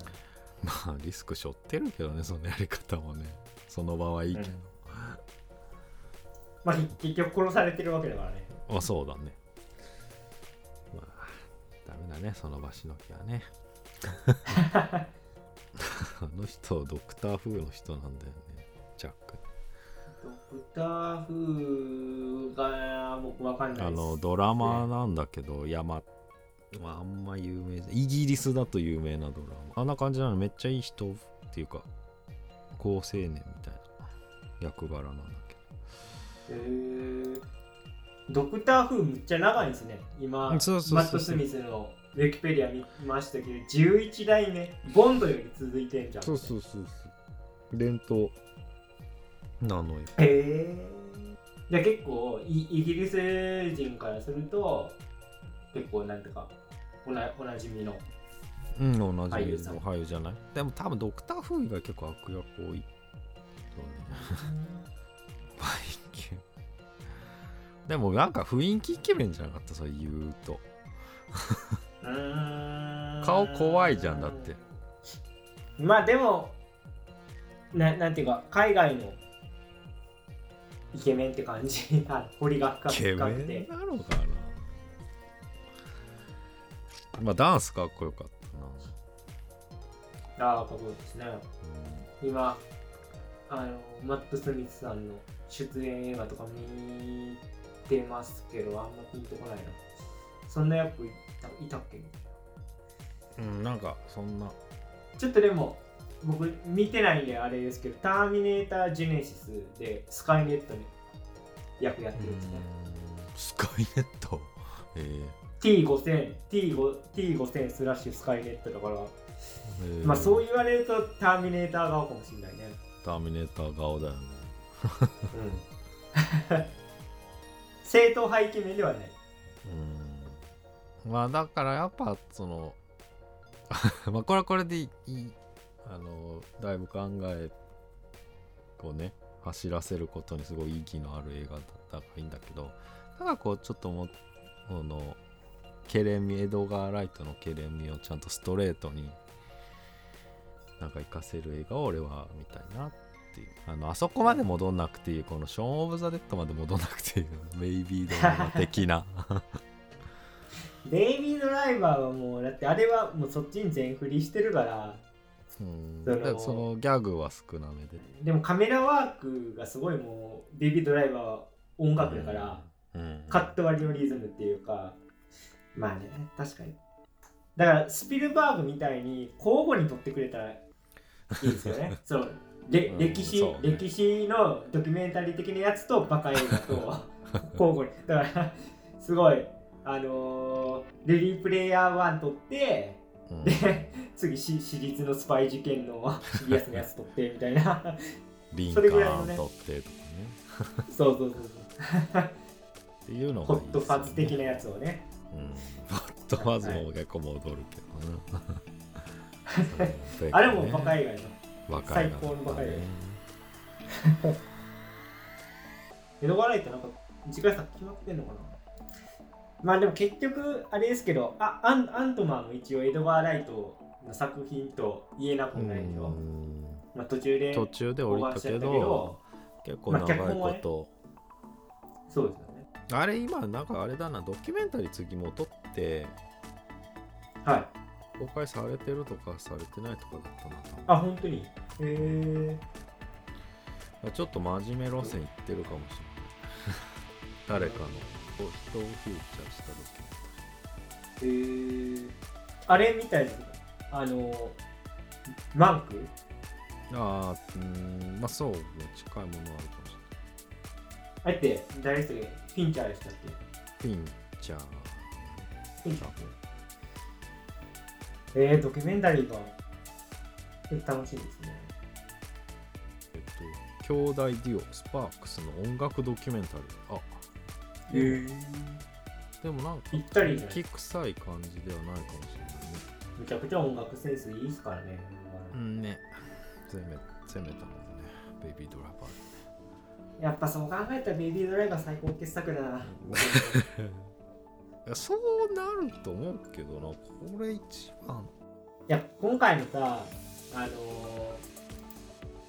[0.62, 3.26] まあリスク背負ってるけどねそのやり方もね。
[3.68, 4.55] その場はいいけど、うん。
[6.64, 8.47] まあ結局殺されてるわけだからね。
[8.68, 9.32] まあそうだね。
[10.95, 11.26] まあ
[11.89, 13.43] ダメだねその場しのぎはね。
[16.20, 18.66] あの人ドクター風の人なんだよね
[18.97, 19.37] ジャック
[20.27, 23.87] ドクター風が僕わかんないです。
[23.87, 26.03] あのドラマなんだけど山
[26.81, 29.83] まああんま有名イギリスだと有名なドラマ。
[29.83, 31.14] あんな感じなのめっちゃいい人っ
[31.55, 31.83] ていうか
[32.79, 33.74] 好青年みたい
[34.61, 35.22] な役柄なんだ
[36.49, 37.41] けへー
[38.31, 40.01] ドクター風むっちゃ長いんですね。
[40.20, 40.99] 今そうそうそうそう。
[40.99, 46.24] マット・スミスのウィキペディア見ましたけど11代目ボンドより続いてんじゃん。
[46.24, 46.89] どそうそうそうそ
[47.74, 47.77] う。
[47.77, 48.29] 伝統
[49.62, 50.00] なのよ。
[50.18, 50.86] へえ
[51.70, 54.90] じゃあ結構イイギリス人からすると
[55.74, 56.46] 結構なんていうか
[57.07, 57.96] おなおなじみの。
[58.78, 59.78] うん同じ俳優さん。
[59.78, 60.34] 俳優じゃない？
[60.54, 62.44] でも多分ドクター風以外結構悪役多い。
[62.61, 62.82] そうね。
[65.59, 66.38] バイキン
[67.88, 69.74] でもなんか雰囲気イケメンじゃなかった？
[69.74, 70.61] そう言うと。
[73.24, 74.54] 顔怖いじゃんだって。
[75.78, 76.50] まあでも
[77.72, 79.12] ななんていうか海外の
[80.97, 82.05] イケメンって感じ。
[82.09, 83.59] あ彫りが深くイケメ深くて。
[83.61, 84.22] ンなのかな。
[87.22, 88.28] まあダンスかっこよかっ
[90.38, 90.51] たな。
[90.51, 91.26] ああかっこいいですね。
[92.22, 92.57] 今
[93.49, 95.14] あのマット・スミスさんの
[95.49, 97.36] 出演映画とか見
[97.88, 99.62] てますけどあんまピンとこないな。
[100.49, 102.01] そんな役いたいたっけ？
[103.38, 104.51] うん、うん、なんかそんな。
[105.18, 105.78] ちょっとでも
[106.24, 110.80] 僕見てないんであれですけどターミネーター・ジェネシスでスカイネットに
[111.80, 112.52] 役やってるんですね。
[113.36, 114.40] スカイネット？
[114.96, 115.00] え。
[115.00, 115.22] ー
[115.60, 119.84] T5000、T5 T5000 スラッシュスカイネットだから、え。
[119.84, 122.70] ーまあそう言われるとターミネーター顔かもしれないね。
[123.04, 124.18] ターミネーター顔だよね。
[126.50, 126.64] うん。
[127.84, 129.10] 正統派イケメンではない。
[131.04, 131.12] うん。
[131.12, 132.74] まあだからやっぱその
[134.10, 135.30] まあこれはこれでいい
[135.89, 137.51] あのだいぶ考え
[138.82, 139.12] をね
[139.45, 141.61] 走らせることにすごい意義のある映画だっ
[141.91, 142.70] たからいいんだけど
[143.18, 144.11] ただこうちょっともう
[144.68, 145.16] この
[145.89, 149.09] ケレン味エドガー・ライトのケレン味をちゃんとストレートに
[150.80, 152.91] なんか活かせる映画を俺は見たいなっ
[153.34, 157.26] ていうあのあそこまで戻んなくていいこのショーン・オブ・ザ・デッドまで戻んなくていい
[157.57, 159.05] メイビードラマ的な。
[160.91, 164.97] ベイビードライバーはもう、だってあれはもうそっちに全振りしてるから、
[165.61, 171.44] うんそのでそのギャグは少なめででもカメラワークがすごいもう、ベイビードライバーは
[171.78, 172.62] 音楽だから、
[172.94, 174.94] うんカット割りのリズムっていうか、
[175.76, 176.74] まあね、確かに。
[177.57, 180.59] だから、スピルバーグみたいに交互に撮ってくれたらい
[181.42, 181.92] いですよね。
[182.04, 182.30] そう
[182.70, 186.74] れうん歴史、ね歴史のドキュメンタリー的なやつとバカ映画と
[187.52, 187.92] 交互に。
[188.07, 188.52] だから、
[188.98, 189.46] すごい、
[189.84, 192.96] あのーレディープレイヤー1撮って、
[193.31, 193.45] うん。
[193.45, 197.97] で、次し、私立のスパイ事件のシリアスなやつ撮ってみたいな。
[198.55, 199.33] リンカそれぐらいのね。
[199.33, 199.97] ーン取ってとか
[200.85, 200.87] ね。
[200.91, 201.41] そうそうそう
[202.12, 202.22] そう。
[202.22, 205.07] っていうのがいいホットファズ的な、なやつをね。
[205.35, 205.49] うん、
[205.97, 208.37] ホットファズも結構戻るけど。
[208.39, 208.43] な、
[210.18, 211.22] そうあれもバカね映画やな。
[211.68, 212.79] バカ最高のバカ映
[214.22, 214.31] 画
[216.22, 216.89] 江戸川ライトなんか
[217.31, 218.39] 次回作決まってんのかな？
[219.66, 226.64] まあでも結局あれですけどあアンアントマンも一応エドガー・ライトの作品と言えなくもないでしょ、うん。
[226.94, 229.18] まあ、途中で途中で降りたけど
[229.64, 230.88] 結構長いこと、
[232.08, 236.06] そうですよねあれ今なんかあれだなドキュメンタリー次も撮って
[237.44, 237.66] はい。
[238.20, 240.56] 公開されてるとかされてないとかだったな
[240.86, 241.38] あ本当に？
[241.38, 241.44] へ
[241.80, 242.56] え
[244.14, 245.90] ちょっと真面目路線いってるかもし
[247.48, 247.66] れない。
[247.66, 247.86] 誰かの
[248.39, 252.11] こう人をフューチャーしたドキュメンタリーへえ
[252.68, 253.39] あれみたいです
[253.93, 254.51] あの
[255.55, 256.07] マンク？
[256.93, 256.97] あ
[257.28, 258.61] あ、うーん、まあそう、近
[259.22, 259.97] いものあるかもし
[261.24, 262.22] あれって誰でしたっけ
[262.55, 263.12] フィンチャーでしたっ
[263.82, 263.89] け？
[263.89, 264.03] れない。
[264.03, 264.05] ピン
[264.41, 264.61] チャー。
[264.61, 266.11] フィンチャー
[268.37, 269.39] えー、ドキュメンタリーが
[270.87, 271.61] 楽しいですね
[273.14, 273.20] えっ
[273.87, 276.95] と、兄弟デュオ、スパークスの音楽ドキュメンタリー。
[276.95, 277.01] あ、
[277.99, 278.57] へえ
[279.42, 282.57] でもなんか、ぴったりき臭い感じではないかもしれないね。
[283.20, 284.99] めちゃくちゃ音楽センスいいですからね。
[285.55, 285.99] うんね。
[286.70, 288.07] 攻め、攻めたもんね。
[288.42, 290.24] ベイビードライバー。
[290.24, 292.86] やっぱそう考えたらベイビードライバー最高傑作だな。
[294.94, 296.97] そうなると思うけどな、こ
[297.38, 298.28] れ一番。
[298.88, 300.05] いや、今回のさ、
[300.55, 300.66] あの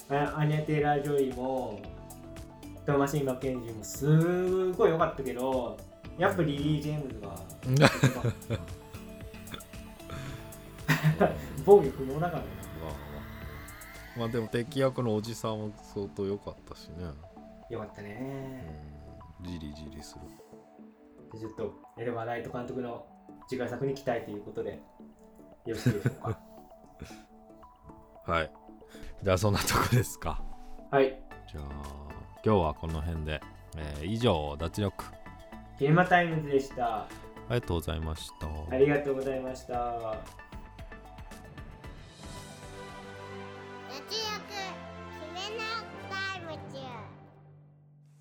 [0.09, 1.81] ー、あアニャ・テイラー・ジョイも、
[2.87, 5.77] トーマシン・マッケンジーもすごい良かったけど、
[6.17, 7.35] やっぱリリー・ジェームズが
[11.65, 12.49] 防御不能だからね。
[12.81, 12.91] まあ、
[14.19, 17.11] まあでも敵役のおじさんも相当良かったしね。
[17.69, 18.63] よかったね。
[19.41, 20.21] うん、じりじりする。
[21.37, 23.05] ちょっと、エルバーライト監督の
[23.49, 24.81] 次回作に期待ということで、
[25.65, 26.39] よろしいでしょうか。
[28.31, 28.51] はい。
[29.23, 30.41] じゃあそんなとこですか。
[30.89, 31.21] はい。
[31.51, 32.06] じゃあ
[32.45, 33.41] 今日はこの辺で、
[33.77, 35.05] えー以上脱力
[35.79, 37.01] ゲーマタイムズでした。
[37.01, 37.09] あ
[37.51, 38.47] りがとうございました。
[38.71, 39.73] ありがとうございました。
[39.73, 39.81] 脱
[43.99, 44.17] 力
[45.35, 45.63] 決めな
[46.09, 46.79] タイム中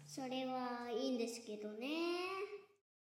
[0.07, 1.89] それはいいんですけどね